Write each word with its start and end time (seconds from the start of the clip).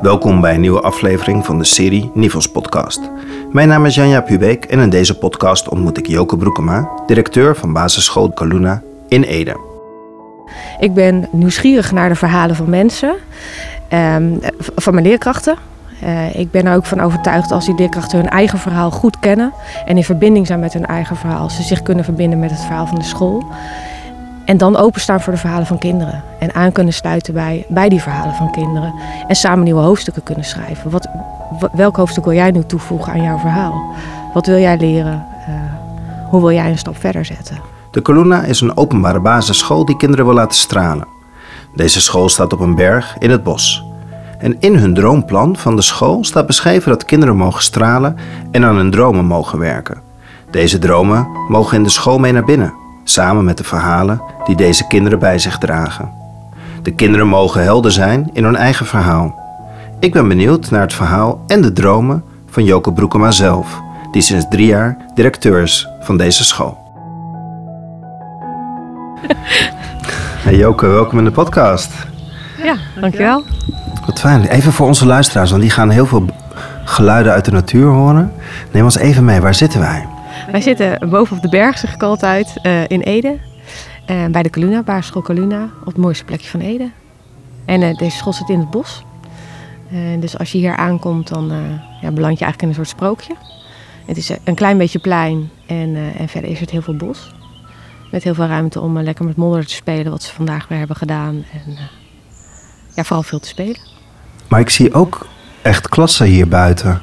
Welkom 0.00 0.40
bij 0.40 0.54
een 0.54 0.60
nieuwe 0.60 0.80
aflevering 0.80 1.44
van 1.44 1.58
de 1.58 1.64
serie 1.64 2.10
Nivels 2.14 2.50
Podcast. 2.50 3.00
Mijn 3.52 3.68
naam 3.68 3.86
is 3.86 3.94
Janja 3.94 4.20
Pubeek 4.20 4.64
en 4.64 4.78
in 4.78 4.90
deze 4.90 5.18
podcast 5.18 5.68
ontmoet 5.68 5.98
ik 5.98 6.06
Joke 6.06 6.36
Broekema, 6.36 6.88
directeur 7.06 7.56
van 7.56 7.72
basisschool 7.72 8.30
Kaluna 8.30 8.82
in 9.08 9.22
Ede. 9.22 9.56
Ik 10.78 10.94
ben 10.94 11.28
nieuwsgierig 11.30 11.92
naar 11.92 12.08
de 12.08 12.14
verhalen 12.14 12.56
van 12.56 12.68
mensen, 12.68 13.14
ehm, 13.88 14.32
van 14.76 14.94
mijn 14.94 15.06
leerkrachten. 15.06 15.56
Uh, 16.04 16.34
ik 16.34 16.50
ben 16.50 16.66
er 16.66 16.76
ook 16.76 16.86
van 16.86 17.00
overtuigd 17.00 17.50
als 17.50 17.66
die 17.66 17.74
leerkrachten 17.74 18.18
hun 18.18 18.28
eigen 18.28 18.58
verhaal 18.58 18.90
goed 18.90 19.18
kennen 19.18 19.52
en 19.84 19.96
in 19.96 20.04
verbinding 20.04 20.46
zijn 20.46 20.60
met 20.60 20.72
hun 20.72 20.86
eigen 20.86 21.16
verhaal, 21.16 21.50
ze 21.50 21.62
zich 21.62 21.82
kunnen 21.82 22.04
verbinden 22.04 22.38
met 22.38 22.50
het 22.50 22.60
verhaal 22.60 22.86
van 22.86 22.98
de 22.98 23.04
school. 23.04 23.44
En 24.48 24.56
dan 24.56 24.76
openstaan 24.76 25.20
voor 25.20 25.32
de 25.32 25.38
verhalen 25.38 25.66
van 25.66 25.78
kinderen. 25.78 26.22
En 26.38 26.54
aan 26.54 26.72
kunnen 26.72 26.92
sluiten 26.92 27.34
bij, 27.34 27.66
bij 27.68 27.88
die 27.88 28.02
verhalen 28.02 28.34
van 28.34 28.50
kinderen. 28.50 28.94
En 29.26 29.34
samen 29.34 29.64
nieuwe 29.64 29.80
hoofdstukken 29.80 30.22
kunnen 30.22 30.44
schrijven. 30.44 30.90
Wat, 30.90 31.08
welk 31.72 31.96
hoofdstuk 31.96 32.24
wil 32.24 32.34
jij 32.34 32.50
nu 32.50 32.64
toevoegen 32.66 33.12
aan 33.12 33.22
jouw 33.22 33.38
verhaal? 33.38 33.94
Wat 34.34 34.46
wil 34.46 34.58
jij 34.58 34.78
leren? 34.78 35.26
Uh, 35.48 35.54
hoe 36.30 36.40
wil 36.40 36.52
jij 36.52 36.70
een 36.70 36.78
stap 36.78 36.96
verder 36.96 37.24
zetten? 37.24 37.60
De 37.90 38.02
Coluna 38.02 38.42
is 38.42 38.60
een 38.60 38.76
openbare 38.76 39.20
basisschool 39.20 39.84
die 39.84 39.96
kinderen 39.96 40.24
wil 40.24 40.34
laten 40.34 40.58
stralen. 40.58 41.06
Deze 41.74 42.00
school 42.00 42.28
staat 42.28 42.52
op 42.52 42.60
een 42.60 42.74
berg 42.74 43.16
in 43.18 43.30
het 43.30 43.42
bos. 43.42 43.84
En 44.38 44.56
in 44.60 44.76
hun 44.76 44.94
droomplan 44.94 45.56
van 45.56 45.76
de 45.76 45.82
school 45.82 46.24
staat 46.24 46.46
beschreven 46.46 46.90
dat 46.90 47.04
kinderen 47.04 47.36
mogen 47.36 47.62
stralen 47.62 48.16
en 48.50 48.64
aan 48.64 48.76
hun 48.76 48.90
dromen 48.90 49.24
mogen 49.24 49.58
werken. 49.58 50.00
Deze 50.50 50.78
dromen 50.78 51.28
mogen 51.48 51.76
in 51.76 51.82
de 51.82 51.88
school 51.88 52.18
mee 52.18 52.32
naar 52.32 52.44
binnen 52.44 52.86
samen 53.10 53.44
met 53.44 53.58
de 53.58 53.64
verhalen 53.64 54.22
die 54.44 54.56
deze 54.56 54.86
kinderen 54.86 55.18
bij 55.18 55.38
zich 55.38 55.58
dragen. 55.58 56.10
De 56.82 56.90
kinderen 56.90 57.26
mogen 57.26 57.62
helder 57.62 57.92
zijn 57.92 58.30
in 58.32 58.44
hun 58.44 58.56
eigen 58.56 58.86
verhaal. 58.86 59.38
Ik 60.00 60.12
ben 60.12 60.28
benieuwd 60.28 60.70
naar 60.70 60.80
het 60.80 60.94
verhaal 60.94 61.44
en 61.46 61.60
de 61.60 61.72
dromen 61.72 62.24
van 62.50 62.64
Joke 62.64 62.92
Broekema 62.92 63.30
zelf, 63.30 63.80
die 64.10 64.22
sinds 64.22 64.46
drie 64.48 64.66
jaar 64.66 64.96
directeur 65.14 65.62
is 65.62 65.88
van 66.00 66.16
deze 66.16 66.44
school. 66.44 66.78
Hey 70.38 70.56
Joke, 70.56 70.86
welkom 70.86 71.18
in 71.18 71.24
de 71.24 71.30
podcast. 71.30 71.92
Ja, 72.62 72.76
dankjewel. 73.00 73.42
Wat 74.06 74.20
fijn. 74.20 74.44
Even 74.44 74.72
voor 74.72 74.86
onze 74.86 75.06
luisteraars, 75.06 75.50
want 75.50 75.62
die 75.62 75.70
gaan 75.70 75.90
heel 75.90 76.06
veel 76.06 76.24
geluiden 76.84 77.32
uit 77.32 77.44
de 77.44 77.50
natuur 77.50 77.90
horen. 77.90 78.32
Neem 78.72 78.84
ons 78.84 78.98
even 78.98 79.24
mee, 79.24 79.40
waar 79.40 79.54
zitten 79.54 79.80
wij? 79.80 80.06
Wij 80.50 80.60
zitten 80.60 81.10
boven 81.10 81.36
op 81.36 81.42
de 81.42 81.48
berg, 81.48 81.78
zeg 81.78 81.94
ik 81.94 82.02
altijd, 82.02 82.54
uh, 82.62 82.88
in 82.88 83.00
Ede. 83.00 83.38
Uh, 84.10 84.26
bij 84.26 84.42
de 84.42 84.50
Caluna, 84.50 84.82
basisschool 84.82 85.22
Caluna, 85.22 85.64
op 85.80 85.86
het 85.86 85.96
mooiste 85.96 86.24
plekje 86.24 86.48
van 86.48 86.60
Ede. 86.60 86.90
En 87.64 87.82
uh, 87.82 87.96
deze 87.96 88.16
school 88.16 88.32
zit 88.32 88.48
in 88.48 88.58
het 88.58 88.70
bos. 88.70 89.04
dus 90.20 90.38
als 90.38 90.52
je 90.52 90.58
hier 90.58 90.76
aankomt, 90.76 91.28
dan 91.28 91.52
ja, 92.00 92.10
beland 92.10 92.38
je 92.38 92.44
eigenlijk 92.44 92.62
in 92.62 92.68
een 92.68 92.74
soort 92.74 92.88
sprookje. 92.88 93.34
Het 94.06 94.16
is 94.16 94.30
een 94.44 94.54
klein 94.54 94.78
beetje 94.78 94.98
plein 94.98 95.50
en, 95.66 95.96
en 96.18 96.28
verder 96.28 96.50
is 96.50 96.60
het 96.60 96.70
heel 96.70 96.82
veel 96.82 96.96
bos. 96.96 97.34
Met 98.10 98.22
heel 98.22 98.34
veel 98.34 98.46
ruimte 98.46 98.80
om 98.80 98.98
lekker 98.98 99.24
met 99.24 99.36
modder 99.36 99.66
te 99.66 99.74
spelen, 99.74 100.10
wat 100.10 100.22
ze 100.22 100.34
vandaag 100.34 100.68
weer 100.68 100.78
hebben 100.78 100.96
gedaan. 100.96 101.44
En 101.52 101.76
ja, 102.94 103.04
vooral 103.04 103.22
veel 103.22 103.40
te 103.40 103.48
spelen. 103.48 103.80
Maar 104.48 104.60
ik 104.60 104.70
zie 104.70 104.94
ook 104.94 105.26
echt 105.62 105.88
klassen 105.88 106.26
hier 106.26 106.48
buiten 106.48 107.02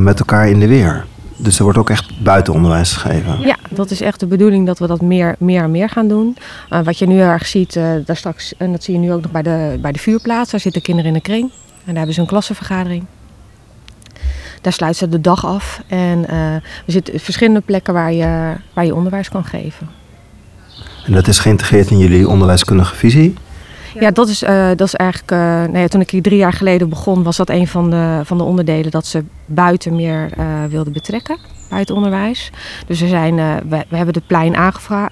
met 0.00 0.18
elkaar 0.18 0.48
in 0.48 0.60
de 0.60 0.66
weer. 0.66 1.04
Dus 1.36 1.56
er 1.58 1.62
wordt 1.62 1.78
ook 1.78 1.90
echt 1.90 2.22
buitenonderwijs 2.22 2.92
gegeven. 2.92 3.40
Ja, 3.40 3.56
dat 3.70 3.90
is 3.90 4.00
echt 4.00 4.20
de 4.20 4.26
bedoeling 4.26 4.66
dat 4.66 4.78
we 4.78 4.86
dat 4.86 5.00
meer, 5.00 5.34
meer 5.38 5.62
en 5.62 5.70
meer 5.70 5.88
gaan 5.88 6.08
doen. 6.08 6.36
Uh, 6.70 6.80
wat 6.84 6.98
je 6.98 7.06
nu 7.06 7.20
erg 7.20 7.46
ziet, 7.46 7.76
uh, 7.76 7.90
daar 8.04 8.16
straks, 8.16 8.56
en 8.56 8.72
dat 8.72 8.84
zie 8.84 8.94
je 8.94 9.00
nu 9.00 9.12
ook 9.12 9.22
nog 9.22 9.30
bij 9.30 9.42
de, 9.42 9.78
bij 9.80 9.92
de 9.92 9.98
vuurplaats. 9.98 10.50
Daar 10.50 10.60
zitten 10.60 10.82
kinderen 10.82 11.10
in 11.10 11.16
een 11.16 11.22
kring 11.22 11.50
en 11.50 11.84
daar 11.84 11.96
hebben 11.96 12.14
ze 12.14 12.20
een 12.20 12.26
klassenvergadering. 12.26 13.04
Daar 14.60 14.72
sluiten 14.72 15.00
ze 15.00 15.08
de 15.08 15.20
dag 15.20 15.46
af. 15.46 15.82
En 15.86 16.24
uh, 16.30 16.54
er 16.54 16.62
zitten 16.86 17.20
verschillende 17.20 17.60
plekken 17.60 17.94
waar 17.94 18.12
je, 18.12 18.54
waar 18.72 18.84
je 18.84 18.94
onderwijs 18.94 19.28
kan 19.28 19.44
geven. 19.44 19.88
En 21.06 21.12
dat 21.12 21.28
is 21.28 21.38
geïntegreerd 21.38 21.90
in 21.90 21.98
jullie 21.98 22.28
onderwijskundige 22.28 22.94
visie? 22.94 23.34
Ja, 24.00 24.10
dat 24.10 24.28
is, 24.28 24.42
uh, 24.42 24.68
dat 24.68 24.86
is 24.86 24.94
eigenlijk. 24.94 25.30
Uh, 25.30 25.38
nou 25.38 25.78
ja, 25.78 25.88
toen 25.88 26.00
ik 26.00 26.10
hier 26.10 26.22
drie 26.22 26.38
jaar 26.38 26.52
geleden 26.52 26.88
begon, 26.88 27.22
was 27.22 27.36
dat 27.36 27.48
een 27.48 27.66
van 27.66 27.90
de, 27.90 28.20
van 28.24 28.38
de 28.38 28.44
onderdelen 28.44 28.90
dat 28.90 29.06
ze 29.06 29.24
buiten 29.46 29.96
meer 29.96 30.30
uh, 30.38 30.64
wilden 30.68 30.92
betrekken. 30.92 31.38
Buiten 31.70 31.94
onderwijs. 31.94 32.50
Dus 32.86 33.00
we, 33.00 33.08
zijn, 33.08 33.34
we, 33.68 33.84
we, 33.88 33.96
hebben 33.96 34.14
het 34.14 34.26
plein 34.26 34.56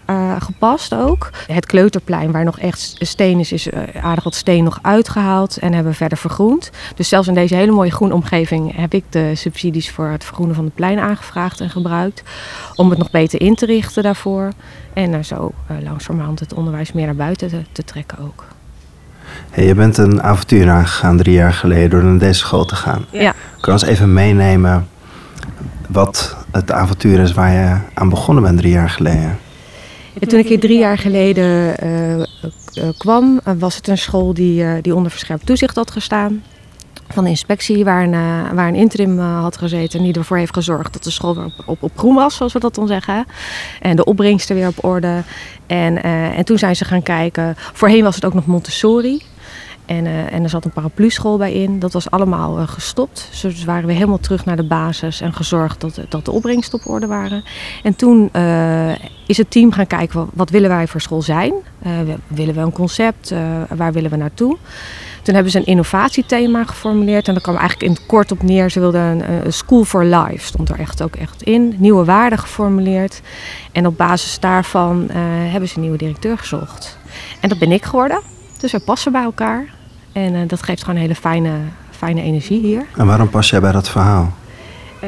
aangepast 0.06 0.94
ook. 0.94 1.31
Het 1.47 1.66
kleuterplein, 1.66 2.32
waar 2.32 2.44
nog 2.44 2.59
echt 2.59 2.94
steen 2.98 3.38
is, 3.38 3.53
is 3.53 3.69
aardig 4.03 4.25
wat 4.25 4.34
steen 4.34 4.65
nog 4.65 4.78
uitgehaald 4.82 5.56
en 5.56 5.72
hebben 5.72 5.92
we 5.92 5.98
verder 5.98 6.19
vergroend. 6.19 6.71
Dus 6.94 7.09
zelfs 7.09 7.28
in 7.28 7.34
deze 7.34 7.54
hele 7.54 7.72
mooie 7.72 7.91
groene 7.91 8.15
omgeving 8.15 8.76
heb 8.76 8.94
ik 8.94 9.04
de 9.10 9.34
subsidies 9.34 9.91
voor 9.91 10.06
het 10.06 10.25
vergroenen 10.25 10.54
van 10.54 10.65
het 10.65 10.75
plein 10.75 10.98
aangevraagd 10.98 11.60
en 11.60 11.71
gebruikt. 11.71 12.22
Om 12.75 12.91
het 12.91 12.98
nog 12.98 13.10
beter 13.10 13.41
in 13.41 13.54
te 13.54 13.66
richten 13.66 14.03
daarvoor. 14.03 14.48
En 14.92 15.25
zo 15.25 15.53
langzamerhand 15.82 16.41
het 16.41 16.54
onderwijs 16.54 16.92
meer 16.92 17.06
naar 17.06 17.15
buiten 17.15 17.48
te, 17.48 17.62
te 17.72 17.84
trekken 17.84 18.19
ook. 18.19 18.51
Hey, 19.50 19.66
je 19.66 19.75
bent 19.75 19.98
een 19.98 20.22
avontuur 20.22 20.70
aangegaan 20.70 21.16
drie 21.16 21.34
jaar 21.34 21.53
geleden 21.53 21.91
door 21.91 22.04
naar 22.04 22.19
deze 22.19 22.38
school 22.38 22.65
te 22.65 22.75
gaan. 22.75 23.04
Ja. 23.10 23.34
Kan 23.60 23.75
je 23.75 23.81
ons 23.81 23.82
even 23.82 24.12
meenemen 24.12 24.88
wat 25.88 26.37
het 26.50 26.72
avontuur 26.72 27.20
is 27.20 27.32
waar 27.32 27.53
je 27.53 27.76
aan 27.94 28.09
begonnen 28.09 28.42
bent 28.42 28.59
drie 28.59 28.72
jaar 28.72 28.91
geleden? 28.91 29.38
Ja, 30.21 30.26
toen 30.26 30.38
ik 30.38 30.48
hier 30.48 30.60
drie 30.60 30.78
jaar 30.78 30.98
geleden 30.98 31.75
uh, 31.84 32.19
uh, 32.19 32.25
kwam, 32.98 33.41
was 33.59 33.76
het 33.76 33.88
een 33.88 33.98
school 33.98 34.34
die, 34.34 34.62
uh, 34.62 34.72
die 34.81 34.94
onder 34.94 35.10
verscherpt 35.10 35.47
toezicht 35.47 35.76
had 35.76 35.91
gestaan. 35.91 36.42
Van 37.12 37.24
de 37.24 37.30
inspectie, 37.30 37.84
waar 37.84 38.02
een, 38.02 38.54
waar 38.54 38.68
een 38.68 38.74
interim 38.74 39.18
had 39.18 39.56
gezeten 39.56 39.98
en 39.98 40.04
die 40.04 40.14
ervoor 40.14 40.36
heeft 40.36 40.54
gezorgd 40.54 40.92
dat 40.92 41.04
de 41.04 41.10
school 41.10 41.34
weer 41.34 41.44
op, 41.44 41.52
op, 41.64 41.82
op 41.82 41.98
groen 41.98 42.14
was, 42.14 42.36
zoals 42.36 42.52
we 42.52 42.58
dat 42.58 42.74
dan 42.74 42.86
zeggen. 42.86 43.26
En 43.80 43.96
de 43.96 44.04
opbrengsten 44.04 44.56
weer 44.56 44.68
op 44.68 44.84
orde. 44.84 45.22
En, 45.66 46.02
en 46.02 46.44
toen 46.44 46.58
zijn 46.58 46.76
ze 46.76 46.84
gaan 46.84 47.02
kijken. 47.02 47.54
Voorheen 47.56 48.02
was 48.02 48.14
het 48.14 48.24
ook 48.24 48.34
nog 48.34 48.46
Montessori. 48.46 49.22
En, 49.86 50.06
en 50.06 50.42
er 50.42 50.48
zat 50.48 50.64
een 50.64 50.70
paraplu-school 50.70 51.36
bij 51.36 51.52
in. 51.52 51.78
Dat 51.78 51.92
was 51.92 52.10
allemaal 52.10 52.66
gestopt. 52.66 53.28
Dus 53.42 53.64
waren 53.64 53.86
we 53.86 53.92
helemaal 53.92 54.20
terug 54.20 54.44
naar 54.44 54.56
de 54.56 54.66
basis 54.66 55.20
en 55.20 55.32
gezorgd 55.32 55.80
dat, 55.80 56.00
dat 56.08 56.24
de 56.24 56.30
opbrengsten 56.30 56.78
op 56.78 56.88
orde 56.88 57.06
waren. 57.06 57.44
En 57.82 57.96
toen 57.96 58.30
is 59.26 59.36
het 59.36 59.50
team 59.50 59.72
gaan 59.72 59.86
kijken, 59.86 60.18
wat, 60.18 60.28
wat 60.34 60.50
willen 60.50 60.68
wij 60.68 60.86
voor 60.86 61.00
school 61.00 61.22
zijn? 61.22 61.52
willen 62.26 62.54
we 62.54 62.60
een 62.60 62.72
concept? 62.72 63.34
waar 63.76 63.92
willen 63.92 64.10
we 64.10 64.16
naartoe? 64.16 64.58
Toen 65.22 65.34
hebben 65.34 65.53
ze 65.53 65.59
een 65.59 65.66
innovatiethema 65.66 66.65
geformuleerd. 66.65 67.28
En 67.28 67.34
daar 67.34 67.43
kwam 67.43 67.56
eigenlijk 67.56 67.88
in 67.88 67.94
het 67.94 68.06
kort 68.06 68.33
op 68.33 68.43
neer. 68.43 68.71
Ze 68.71 68.81
wilden 68.81 69.00
een, 69.00 69.44
een 69.47 69.53
school 69.53 69.84
for 69.84 70.05
life, 70.05 70.47
stond 70.47 70.69
er 70.69 70.78
echt 70.78 71.03
ook 71.03 71.16
echt 71.16 71.43
in. 71.43 71.75
Nieuwe 71.78 72.05
waarden 72.05 72.38
geformuleerd. 72.38 73.21
En 73.72 73.87
op 73.87 73.97
basis 73.97 74.41
daarvan 74.41 75.10
hebben 75.50 75.69
ze 75.69 75.75
een 75.75 75.83
nieuwe 75.83 75.99
directeur 75.99 76.38
gezocht. 76.38 76.99
En 77.41 77.49
dat 77.49 77.59
ben 77.59 77.72
ik 77.72 77.84
geworden. 77.84 78.21
Dus 78.60 78.72
we 78.72 78.81
passen 78.81 79.12
bij 79.12 79.22
elkaar. 79.22 79.65
En 80.12 80.34
uh, 80.34 80.41
dat 80.47 80.62
geeft 80.62 80.81
gewoon 80.81 80.97
een 80.97 81.03
hele 81.03 81.15
fijne, 81.15 81.50
fijne 81.91 82.22
energie 82.22 82.60
hier. 82.60 82.84
En 82.97 83.06
waarom 83.06 83.28
pas 83.28 83.50
jij 83.50 83.60
bij 83.60 83.72
dat 83.72 83.89
verhaal? 83.89 84.33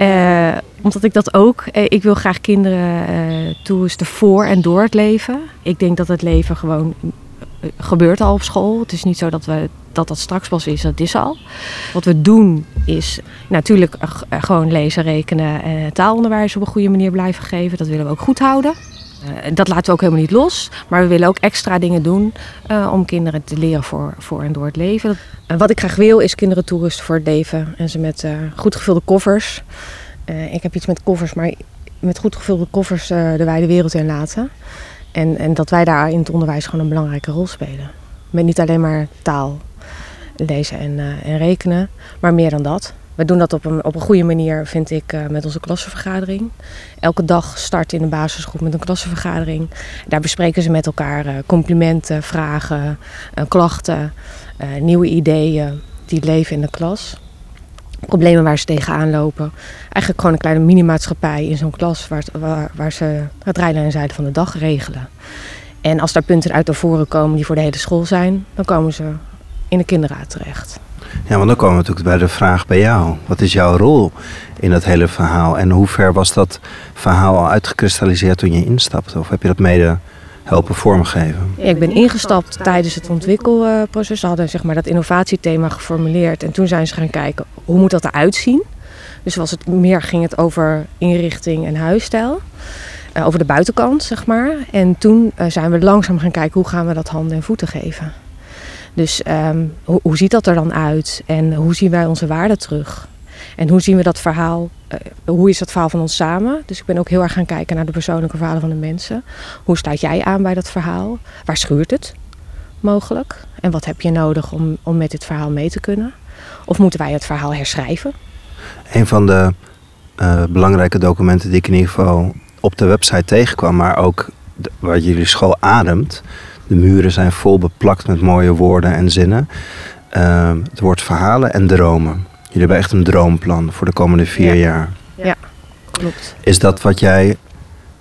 Uh, 0.01 0.57
omdat 0.81 1.03
ik 1.03 1.13
dat 1.13 1.35
ook. 1.35 1.65
Uh, 1.73 1.85
ik 1.89 2.03
wil 2.03 2.15
graag 2.15 2.41
kinderen 2.41 3.57
toerusten 3.63 4.07
voor 4.07 4.45
en 4.45 4.61
door 4.61 4.83
het 4.83 4.95
leven. 4.95 5.41
Ik 5.63 5.79
denk 5.79 5.97
dat 5.97 6.09
het 6.09 6.23
leven 6.23 6.57
gewoon 6.57 6.95
gebeurt 7.79 8.21
al 8.21 8.35
op 8.35 8.43
school. 8.43 8.81
Het 8.81 8.93
is 8.93 9.05
niet 9.05 9.19
zo 9.19 9.31
dat 9.31 9.45
we 9.45 9.69
dat 9.93 10.09
dat 10.09 10.19
straks 10.19 10.49
pas 10.49 10.67
is, 10.67 10.83
dat 10.83 11.01
is 11.01 11.15
al. 11.15 11.37
Wat 11.93 12.05
we 12.05 12.21
doen 12.21 12.67
is 12.87 13.21
natuurlijk 13.49 13.97
gewoon 14.31 14.73
lezen, 14.73 15.03
rekenen 15.03 15.63
en 15.63 15.93
taalonderwijs 15.93 16.57
op 16.57 16.63
een 16.63 16.69
goede 16.69 16.89
manier 16.89 17.11
blijven 17.11 17.45
geven. 17.45 17.79
Dat 17.79 17.87
willen 17.87 18.05
we 18.05 18.11
ook 18.11 18.21
goed 18.21 18.39
houden. 18.39 18.75
Uh, 19.25 19.55
dat 19.55 19.69
laten 19.69 19.85
we 19.85 19.93
ook 19.93 20.01
helemaal 20.01 20.23
niet 20.23 20.31
los. 20.31 20.71
Maar 20.89 21.03
we 21.03 21.07
willen 21.07 21.29
ook 21.29 21.39
extra 21.39 21.79
dingen 21.79 22.03
doen 22.03 22.33
om 22.93 23.05
kinderen 23.05 23.45
te 23.45 23.57
leren 23.57 23.83
voor, 23.83 24.15
voor 24.19 24.43
en 24.43 24.53
door 24.53 24.67
het 24.67 24.77
leven. 24.77 25.19
Uh, 25.49 25.57
wat 25.59 25.71
ik 25.71 25.79
graag 25.79 25.97
wil 25.97 26.19
is 26.19 26.35
kinderen 26.35 26.65
toerusten 26.65 27.05
voor 27.05 27.15
het 27.15 27.27
leven. 27.27 27.75
En 27.77 27.91
ze 27.91 27.99
met 27.99 28.27
goed 28.57 28.77
gevulde 28.77 29.03
koffers. 29.05 29.63
ik 30.51 30.63
heb 30.63 30.75
iets 30.75 30.87
met 30.87 31.03
koffers, 31.03 31.35
maar 31.35 31.53
met 31.99 32.19
goed 32.19 32.37
gevulde 32.37 32.67
koffers 32.71 33.07
de 33.07 33.45
wijde 33.45 33.67
wereld 33.67 33.95
in 33.95 34.07
laten. 34.07 34.51
En, 35.15 35.39
en 35.39 35.55
dat 35.55 35.71
wij 35.71 35.85
daar 35.85 36.11
in 36.11 36.19
het 36.19 36.31
onderwijs 36.31 36.67
gewoon 36.67 36.81
een 36.81 36.89
belangrijke 36.89 37.31
rol 37.31 37.47
spelen. 37.47 37.91
Met 38.31 38.45
niet 38.45 38.61
alleen 38.61 38.81
maar 38.81 39.07
taal, 39.23 39.59
lezen 40.37 40.79
en, 40.79 40.99
en 41.25 41.39
rekenen, 41.39 41.89
maar 42.21 42.35
meer 42.35 42.51
dan 42.51 42.63
dat. 42.63 42.95
We 43.15 43.25
doen 43.25 43.39
dat 43.39 43.53
op 43.53 43.65
een, 43.65 43.85
op 43.85 43.95
een 43.95 44.01
goede 44.01 44.23
manier, 44.23 44.67
vind 44.67 44.91
ik, 44.91 45.13
uh, 45.13 45.27
met 45.27 45.45
onze 45.45 45.61
klassenvergadering. 45.61 46.51
Elke 47.01 47.25
dag 47.25 47.59
start 47.59 47.93
in 47.93 48.01
de 48.01 48.07
basisgroep 48.07 48.61
met 48.61 48.75
een 48.75 48.79
klassenvergadering. 48.79 49.71
Daar 50.07 50.21
bespreken 50.21 50.63
ze 50.63 50.71
met 50.71 50.87
elkaar 50.87 51.27
uh, 51.27 51.33
complimenten, 51.47 52.23
vragen, 52.23 52.99
klachten, 53.49 54.13
nieuwe 54.81 55.07
ideeën 55.07 55.81
die 56.05 56.25
leven 56.25 56.55
in 56.55 56.61
de 56.61 56.71
klas. 56.71 57.17
Problemen 58.07 58.45
waar 58.45 58.59
ze 58.59 58.65
tegenaan 58.65 59.11
lopen. 59.11 59.53
Eigenlijk 59.83 60.21
gewoon 60.21 60.33
een 60.33 60.41
kleine 60.41 60.65
minimaatschappij 60.65 61.47
in 61.47 61.57
zo'n 61.57 61.71
klas 61.71 62.09
waar, 62.09 62.71
waar, 62.75 62.93
ze 62.93 63.23
het 63.45 63.59
rijden 63.59 63.83
en 63.83 63.91
zijde 63.91 64.15
van 64.15 64.25
de 64.25 64.31
dag 64.31 64.59
regelen. 64.59 65.09
En 65.81 66.01
als 66.01 66.13
daar 66.13 66.23
punten 66.23 66.53
uit 66.53 66.67
naar 66.67 66.77
voren 66.77 67.09
komen 67.09 67.37
die 67.37 67.47
voor 67.47 67.55
de 67.55 67.61
hele 67.61 67.79
school 67.79 68.05
zijn, 68.05 68.47
dan 68.55 68.65
komen 68.65 68.93
ze 68.93 69.05
in 69.69 69.79
de 69.79 69.85
kinderraad 69.85 70.31
terecht. 70.31 70.81
Ja, 71.29 71.37
want 71.37 71.47
dan 71.47 71.57
komen 71.57 71.77
we 71.77 71.81
natuurlijk 71.81 72.07
bij 72.07 72.19
de 72.19 72.29
vraag 72.29 72.67
bij 72.67 72.79
jou. 72.79 73.17
Wat 73.27 73.41
is 73.41 73.53
jouw 73.53 73.77
rol 73.77 74.13
in 74.61 74.71
dat 74.71 74.85
hele 74.85 75.09
verhaal? 75.09 75.59
En 75.59 75.71
hoe 75.71 75.87
ver 75.87 76.13
was 76.13 76.33
dat 76.33 76.61
verhaal 76.95 77.37
al 77.37 77.51
uitgekristalliseerd 77.51 78.39
toen 78.39 78.53
je 78.53 78.65
instapte? 78.65 79.19
Of 79.19 79.29
heb 79.29 79.43
je 79.43 79.49
dat 79.49 79.59
mede 79.59 79.99
helpen 80.45 80.75
vormgeven? 80.75 81.55
Ik 81.57 81.79
ben 81.79 81.91
ingestapt 81.91 82.65
tijdens 82.65 82.95
het 82.95 83.09
ontwikkelproces. 83.09 84.21
Ze 84.21 84.27
hadden 84.27 84.49
zeg 84.49 84.63
maar, 84.63 84.75
dat 84.75 84.87
innovatiethema 84.87 85.69
geformuleerd. 85.69 86.43
En 86.43 86.51
toen 86.51 86.69
zijn 86.69 86.87
ze 86.87 86.95
gaan 86.95 87.11
kijken, 87.11 87.45
hoe 87.65 87.79
moet 87.79 87.91
dat 87.91 88.05
eruit 88.05 88.35
zien? 88.35 88.63
Dus 89.23 89.37
was 89.37 89.51
het, 89.51 89.67
meer 89.67 90.03
ging 90.03 90.23
het 90.23 90.39
over 90.39 90.87
inrichting 90.99 91.67
en 91.67 91.77
huisstijl. 91.77 92.41
Uh, 93.17 93.27
over 93.27 93.39
de 93.39 93.45
buitenkant, 93.45 94.03
zeg 94.03 94.27
maar. 94.27 94.57
En 94.71 94.99
toen 94.99 95.33
uh, 95.41 95.47
zijn 95.49 95.71
we 95.71 95.81
langzaam 95.81 96.19
gaan 96.19 96.31
kijken, 96.31 96.61
hoe 96.61 96.69
gaan 96.71 96.87
we 96.87 96.95
dat 96.95 97.09
handen 97.09 97.37
en 97.37 97.43
voeten 97.43 97.69
geven? 97.69 98.13
Dus 98.95 99.23
um, 99.29 99.75
hoe, 99.85 100.01
hoe, 100.03 100.17
ziet 100.17 100.31
dat 100.31 100.47
er 100.47 100.55
dan 100.55 100.73
uit? 100.73 101.23
En 101.27 101.55
hoe 101.55 101.75
zien 101.75 101.91
wij 101.91 102.07
onze 102.07 102.27
waarden 102.27 102.59
terug? 102.59 103.09
En 103.57 103.69
hoe 103.69 103.81
zien 103.81 103.97
we 103.97 104.03
dat 104.03 104.21
verhaal, 104.21 104.71
uh, 104.89 104.99
hoe 105.25 105.51
is 105.51 105.59
dat 105.59 105.71
verhaal 105.71 105.89
van 105.89 106.01
ons 106.01 106.17
samen? 106.17 106.63
Dus 106.67 106.79
ik 106.79 106.85
ben 106.85 106.99
ook 106.99 107.09
heel 107.09 107.23
erg 107.23 107.33
gaan 107.33 107.47
kijken 107.47 107.77
naar 107.77 107.87
de 107.87 107.93
persoonlijke 107.93 108.37
verhalen 108.37 108.61
van 108.61 108.71
de 108.71 108.77
mensen. 108.77 109.25
Hoe 109.65 109.77
staat 109.77 110.01
jij 110.01 110.25
aan 110.25 110.43
bij 110.43 110.55
dat 110.55 110.71
verhaal? 110.71 111.19
Waar 111.45 111.57
schuurt 111.57 111.91
het 111.91 112.15
mogelijk? 112.81 113.45
En 113.61 113.71
wat 113.71 113.85
heb 113.85 114.01
je 114.01 114.11
nodig 114.11 114.53
om, 114.53 114.77
om 114.83 114.97
met 114.97 115.11
dit 115.11 115.25
verhaal 115.25 115.51
mee 115.51 115.71
te 115.71 115.81
kunnen? 115.81 116.13
Of 116.65 116.79
moeten 116.79 117.01
wij 117.01 117.13
het 117.13 117.25
verhaal 117.25 117.55
herschrijven? 117.55 118.13
Een 118.93 119.07
van 119.07 119.27
de 119.27 119.53
uh, 120.17 120.45
belangrijke 120.45 120.99
documenten 120.99 121.49
die 121.49 121.59
ik 121.59 121.67
in 121.67 121.75
ieder 121.75 121.89
geval 121.89 122.35
op 122.61 122.77
de 122.77 122.85
website 122.85 123.25
tegenkwam, 123.25 123.77
maar 123.77 123.97
ook 123.97 124.31
waar 124.79 124.99
jullie 124.99 125.25
school 125.25 125.57
ademt. 125.61 126.23
De 126.67 126.75
muren 126.75 127.11
zijn 127.11 127.33
vol 127.33 127.59
beplakt 127.59 128.07
met 128.07 128.21
mooie 128.21 128.53
woorden 128.53 128.95
en 128.95 129.11
zinnen. 129.11 129.49
Uh, 130.17 130.53
het 130.71 130.81
woord 130.81 131.03
verhalen 131.03 131.53
en 131.53 131.67
dromen. 131.67 132.27
Jullie 132.55 132.69
hebben 132.69 132.85
echt 132.85 132.93
een 132.93 133.05
droomplan 133.05 133.73
voor 133.73 133.87
de 133.87 133.93
komende 133.93 134.27
vier 134.27 134.55
ja. 134.55 134.61
jaar. 134.61 134.93
Ja, 135.15 135.37
klopt. 135.91 136.35
Is 136.41 136.59
dat 136.59 136.83
wat 136.83 137.01
jij 137.01 137.37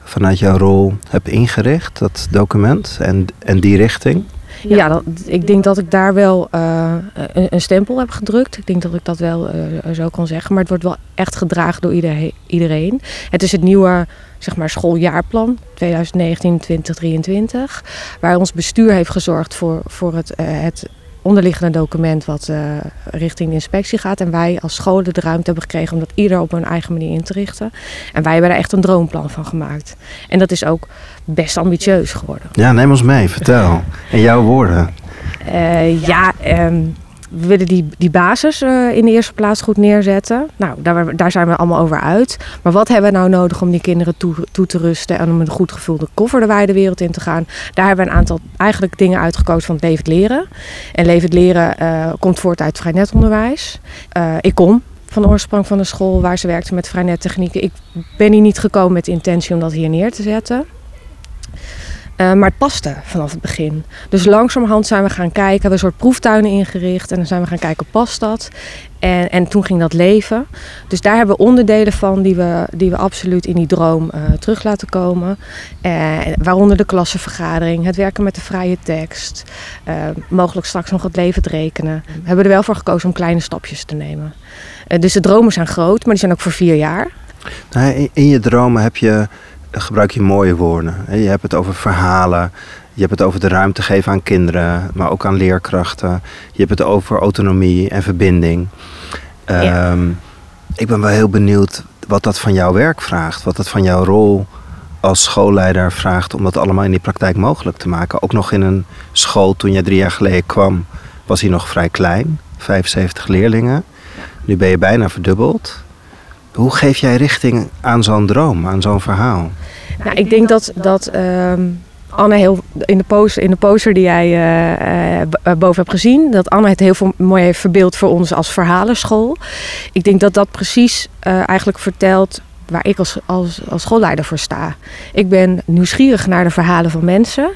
vanuit 0.04 0.40
jouw 0.40 0.58
rol 0.58 0.94
hebt 1.10 1.28
ingericht, 1.28 2.00
dat 2.00 2.28
document 2.30 2.98
en, 3.02 3.26
en 3.40 3.60
die 3.60 3.78
richting? 3.78 4.24
Ja, 4.62 4.76
ja 4.76 4.88
dat, 4.88 5.04
ik 5.26 5.48
denk 5.48 5.64
dat 5.64 5.78
ik 5.78 5.92
daar 5.92 6.14
wel 6.14 6.48
uh, 6.56 6.94
een, 7.14 7.48
een, 7.50 7.62
stempel 7.62 8.00
heb 8.00 8.10
gedrukt. 8.10 8.58
Ik 8.58 8.68
denk 8.68 8.82
dat 8.82 8.94
ik 8.94 9.06
dat 9.06 9.18
wel 9.18 9.50
uh, 9.56 9.94
zo 9.94 10.10
kan 10.10 10.28
zeggen. 10.28 10.50
Maar 10.50 10.62
het 10.62 10.70
wordt 10.70 10.84
wel 10.84 10.96
echt 11.16 11.36
gedragen 11.36 11.82
door 11.82 11.94
iedereen. 12.48 13.02
Het 13.30 13.44
is 13.44 13.52
het 13.52 13.62
nieuwe 13.62 14.08
zeg 14.38 14.56
maar, 14.56 14.70
schooljaarplan 14.70 15.58
2019-2023. 15.84 15.86
Waar 18.20 18.38
ons 18.38 18.54
bestuur 18.54 18.92
heeft 18.92 19.10
gezorgd 19.10 19.56
voor, 19.56 19.82
voor 19.86 20.16
het, 20.16 20.34
uh, 20.40 20.46
het 20.48 20.90
onderliggende 21.24 21.78
document 21.78 22.26
wat 22.26 22.48
uh, 22.50 22.58
richting 23.04 23.50
de 23.50 23.56
inspectie 23.56 24.00
gaat. 24.00 24.20
En 24.20 24.32
wij 24.32 24.58
als 24.62 24.76
scholen 24.76 25.14
de 25.14 25.22
ruimte 25.22 25.46
hebben 25.46 25.64
gekregen 25.64 25.94
om 25.94 26.00
dat 26.00 26.12
ieder 26.14 26.40
op 26.40 26.52
hun 26.52 26.66
eigen 26.66 26.94
manier 26.94 27.14
in 27.14 27.24
te 27.24 27.34
richten. 27.34 27.72
En 28.14 28.24
wij 28.24 28.34
hebben 28.34 28.52
er 28.52 28.58
echt 28.58 28.72
een 28.72 28.82
droomplan 28.82 29.30
van 29.30 29.46
gemaakt. 29.46 29.96
En 30.30 30.40
dat 30.40 30.52
is 30.52 30.66
ook 30.66 30.88
best 31.26 31.58
ambitieus 31.58 32.14
geworden. 32.14 32.48
Ja, 32.54 32.72
neem 32.72 32.90
ons 32.90 33.02
mee, 33.02 33.30
vertel. 33.30 33.82
In 34.12 34.20
jouw 34.20 34.42
woorden. 34.42 34.90
Uh, 35.48 36.06
ja, 36.06 36.34
um, 36.48 36.96
we 37.40 37.48
willen 37.48 37.66
die, 37.66 37.86
die 37.98 38.10
basis 38.10 38.62
uh, 38.62 38.96
in 38.96 39.06
de 39.06 39.12
eerste 39.12 39.34
plaats 39.34 39.62
goed 39.62 39.78
neerzetten. 39.78 40.50
Nou, 40.56 40.82
daar, 40.82 41.16
daar 41.16 41.32
zijn 41.32 41.48
we 41.48 41.56
allemaal 41.56 41.80
over 41.80 42.00
uit. 42.00 42.38
Maar 42.62 42.74
wat 42.74 42.88
hebben 42.88 43.12
we 43.12 43.18
nou 43.18 43.30
nodig 43.30 43.62
om 43.62 43.72
die 43.72 43.82
kinderen 43.82 44.18
toe, 44.52 44.68
te 44.68 44.78
rusten 44.78 45.20
en 45.20 45.30
om 45.30 45.42
een 45.42 45.50
goed 45.50 45.72
gevulde 45.72 46.08
koffer 46.14 46.40
de 46.40 46.46
wijde 46.46 46.74
wereld 46.74 47.02
in 47.02 47.12
te 47.12 47.20
gaan? 47.20 47.48
Daar 47.74 47.88
hebben 47.88 48.06
we 48.06 48.12
een 48.12 48.18
aantal 48.18 48.40
eigenlijk 48.58 48.98
dingen 48.98 49.20
uitgekozen 49.20 49.66
van 49.66 49.76
het 49.76 49.84
levend 49.84 50.08
leren. 50.08 50.48
En 50.94 51.06
levend 51.06 51.34
leren 51.34 51.76
uh, 51.82 52.14
komt 52.20 52.40
voort 52.40 52.62
uit 52.62 52.78
vrij 52.78 52.92
netonderwijs. 52.92 53.80
Uh, 54.18 54.36
ik 54.42 54.56
kom 54.56 54.82
van 55.06 55.28
oorsprong 55.28 55.68
van 55.68 55.78
de 55.78 55.84
school 55.84 56.22
waar 56.22 56.38
ze 56.38 56.48
werkte 56.48 56.74
met 56.74 56.88
vrij 56.88 57.04
nettechnieken. 57.04 57.64
Ik 57.64 57.72
ben 58.18 58.32
hier 58.32 58.42
niet 58.42 58.60
gekomen 58.60 58.94
met 58.94 59.06
de 59.06 59.12
intentie 59.12 59.54
om 59.54 59.60
dat 59.60 59.72
hier 59.72 59.90
neer 59.90 60.12
te 60.12 60.22
zetten. 60.22 60.66
Uh, 62.18 62.34
maar 62.34 62.50
het 62.50 62.58
paste 62.58 62.96
vanaf 63.04 63.32
het 63.32 63.42
begin. 63.42 63.84
Dus 64.10 64.26
langzamerhand 64.26 64.88
zijn 64.88 65.04
we 65.04 65.10
gaan 65.10 65.32
kijken, 65.32 65.52
hebben 65.52 65.70
we 65.70 65.74
een 65.74 65.80
soort 65.80 65.98
proeftuinen 65.98 66.52
ingericht. 66.52 67.12
En 67.12 67.18
dan 67.18 67.26
zijn 67.26 67.42
we 67.42 67.48
gaan 67.48 67.60
kijken, 67.60 67.86
past 67.92 68.20
dat? 68.20 68.50
En, 69.00 69.30
en 69.30 69.48
toen 69.48 69.66
ging 69.66 69.80
dat 69.80 69.94
leven. 69.94 70.46
Dus 70.88 71.02
daar 71.02 71.16
hebben 71.16 71.36
we 71.36 71.44
onderdelen 71.44 71.94
van 71.94 72.22
die 72.22 72.36
we, 72.36 72.68
die 72.76 72.90
we 72.90 72.98
absoluut 72.98 73.46
in 73.46 73.56
die 73.56 73.68
droom 73.68 74.12
uh, 74.14 74.22
terug 74.40 74.64
laten 74.64 74.90
komen. 74.90 75.38
Uh, 75.82 76.20
waaronder 76.38 76.78
de 76.78 76.86
klassenvergadering, 76.86 77.86
het 77.86 77.96
werken 77.96 78.24
met 78.24 78.36
de 78.36 78.42
vrije 78.42 78.78
tekst. 78.84 79.44
Mogelijk 80.28 80.68
straks 80.68 80.92
nog 80.92 81.04
het 81.04 81.16
levend 81.16 81.48
rekenen. 81.48 82.04
We 82.06 82.28
hebben 82.28 82.46
er 82.46 82.52
wel 82.52 82.64
voor 82.64 82.76
gekozen 82.76 83.08
om 83.08 83.16
kleine 83.16 83.40
stapjes 83.40 83.84
te 83.84 83.96
nemen. 83.96 84.34
dus 85.00 85.14
de 85.14 85.20
dromen 85.20 85.52
zijn 85.52 85.68
groot, 85.68 86.00
maar 86.00 86.14
die 86.14 86.18
zijn 86.18 86.32
ook 86.32 86.40
voor 86.40 86.52
vier 86.52 86.76
jaar. 86.76 87.12
In 88.14 88.28
je 88.28 88.40
dromen 88.40 88.82
heb 88.82 88.98
je 88.98 89.28
gebruik 89.82 90.12
je 90.12 90.22
mooie 90.22 90.56
woorden. 90.56 91.06
Je 91.10 91.28
hebt 91.28 91.42
het 91.42 91.54
over 91.54 91.74
verhalen. 91.74 92.52
Je 92.94 93.00
hebt 93.00 93.12
het 93.12 93.22
over 93.22 93.40
de 93.40 93.48
ruimte 93.48 93.82
geven 93.82 94.12
aan 94.12 94.24
kinderen, 94.24 94.90
maar 94.94 95.12
ook 95.12 95.26
aan 95.26 95.36
leerkrachten. 95.36 96.22
Je 96.52 96.58
hebt 96.58 96.70
het 96.70 96.82
over 96.82 97.20
autonomie 97.20 97.90
en 97.90 98.04
verbinding. 98.04 98.68
Ja. 99.46 99.92
Um, 99.92 100.20
ik 100.76 100.88
ben 100.88 101.02
wel 101.02 101.10
heel 101.10 101.30
benieuwd 101.30 101.84
wat 102.08 102.24
dat 102.24 102.40
van 102.40 102.54
jouw 102.54 102.74
werk 102.74 103.02
vraagt. 103.02 103.44
Wat 103.44 103.56
dat 103.56 103.70
van 103.70 103.84
jouw 103.84 104.04
rol 104.04 104.46
als 105.00 105.24
schoolleider 105.24 105.92
vraagt 105.92 106.34
om 106.34 106.44
dat 106.44 106.58
allemaal 106.58 106.84
in 106.84 106.92
die 106.92 107.00
praktijk 107.00 107.36
mogelijk 107.36 107.78
te 107.78 107.90
maken. 107.90 108.22
Ook 108.22 108.34
nog 108.34 108.52
in 108.52 108.62
een 108.62 108.86
school, 109.12 109.56
toen 109.56 109.72
je 109.72 109.82
drie 109.82 109.98
jaar 109.98 110.12
geleden 110.12 110.46
kwam, 110.46 110.86
was 111.26 111.42
hij 111.42 111.50
nog 111.50 111.68
vrij 111.68 111.90
klein. 111.90 112.40
75 112.58 113.28
leerlingen. 113.28 113.84
Nu 114.46 114.58
ben 114.58 114.68
je 114.68 114.78
bijna 114.78 115.10
verdubbeld. 115.10 115.84
Hoe 116.54 116.76
geef 116.76 116.98
jij 116.98 117.16
richting 117.16 117.68
aan 117.82 118.04
zo'n 118.04 118.28
droom, 118.28 118.68
aan 118.68 118.82
zo'n 118.82 119.02
verhaal? 119.02 119.52
Nou, 120.04 120.16
ik 120.16 120.30
denk 120.30 120.50
dat, 120.50 120.72
dat 120.76 121.16
um, 121.16 121.82
Anne 122.10 122.36
heel 122.36 122.60
in 122.86 122.98
de, 122.98 123.04
poster, 123.04 123.44
in 123.44 123.58
de 123.60 123.92
die 123.94 124.04
jij 124.04 124.28
uh, 124.28 125.22
uh, 125.22 125.54
boven 125.58 125.76
hebt 125.76 125.90
gezien, 125.90 126.32
dat 126.32 126.50
Anne 126.50 126.70
het 126.70 126.80
heel 126.80 126.94
veel 126.94 127.14
mooi 127.16 127.44
heeft 127.44 127.60
verbeeld 127.60 127.96
voor 127.96 128.10
ons 128.10 128.34
als 128.34 128.52
verhalenschool. 128.52 129.38
Ik 129.92 130.04
denk 130.04 130.20
dat 130.20 130.34
dat 130.34 130.52
precies 130.52 131.08
eigenlijk 131.20 131.80
vertelt 131.80 132.42
waar 132.70 132.86
ik 132.86 133.00
als, 133.00 133.18
als, 133.26 133.62
als 133.70 133.82
schoolleider 133.82 134.26
voor 134.26 134.38
sta. 134.38 134.76
Ik 135.14 135.30
ben 135.30 135.62
nieuwsgierig 135.66 136.28
naar 136.28 136.44
de 136.44 136.50
verhalen 136.50 136.92
van 136.92 137.06
mensen, 137.06 137.50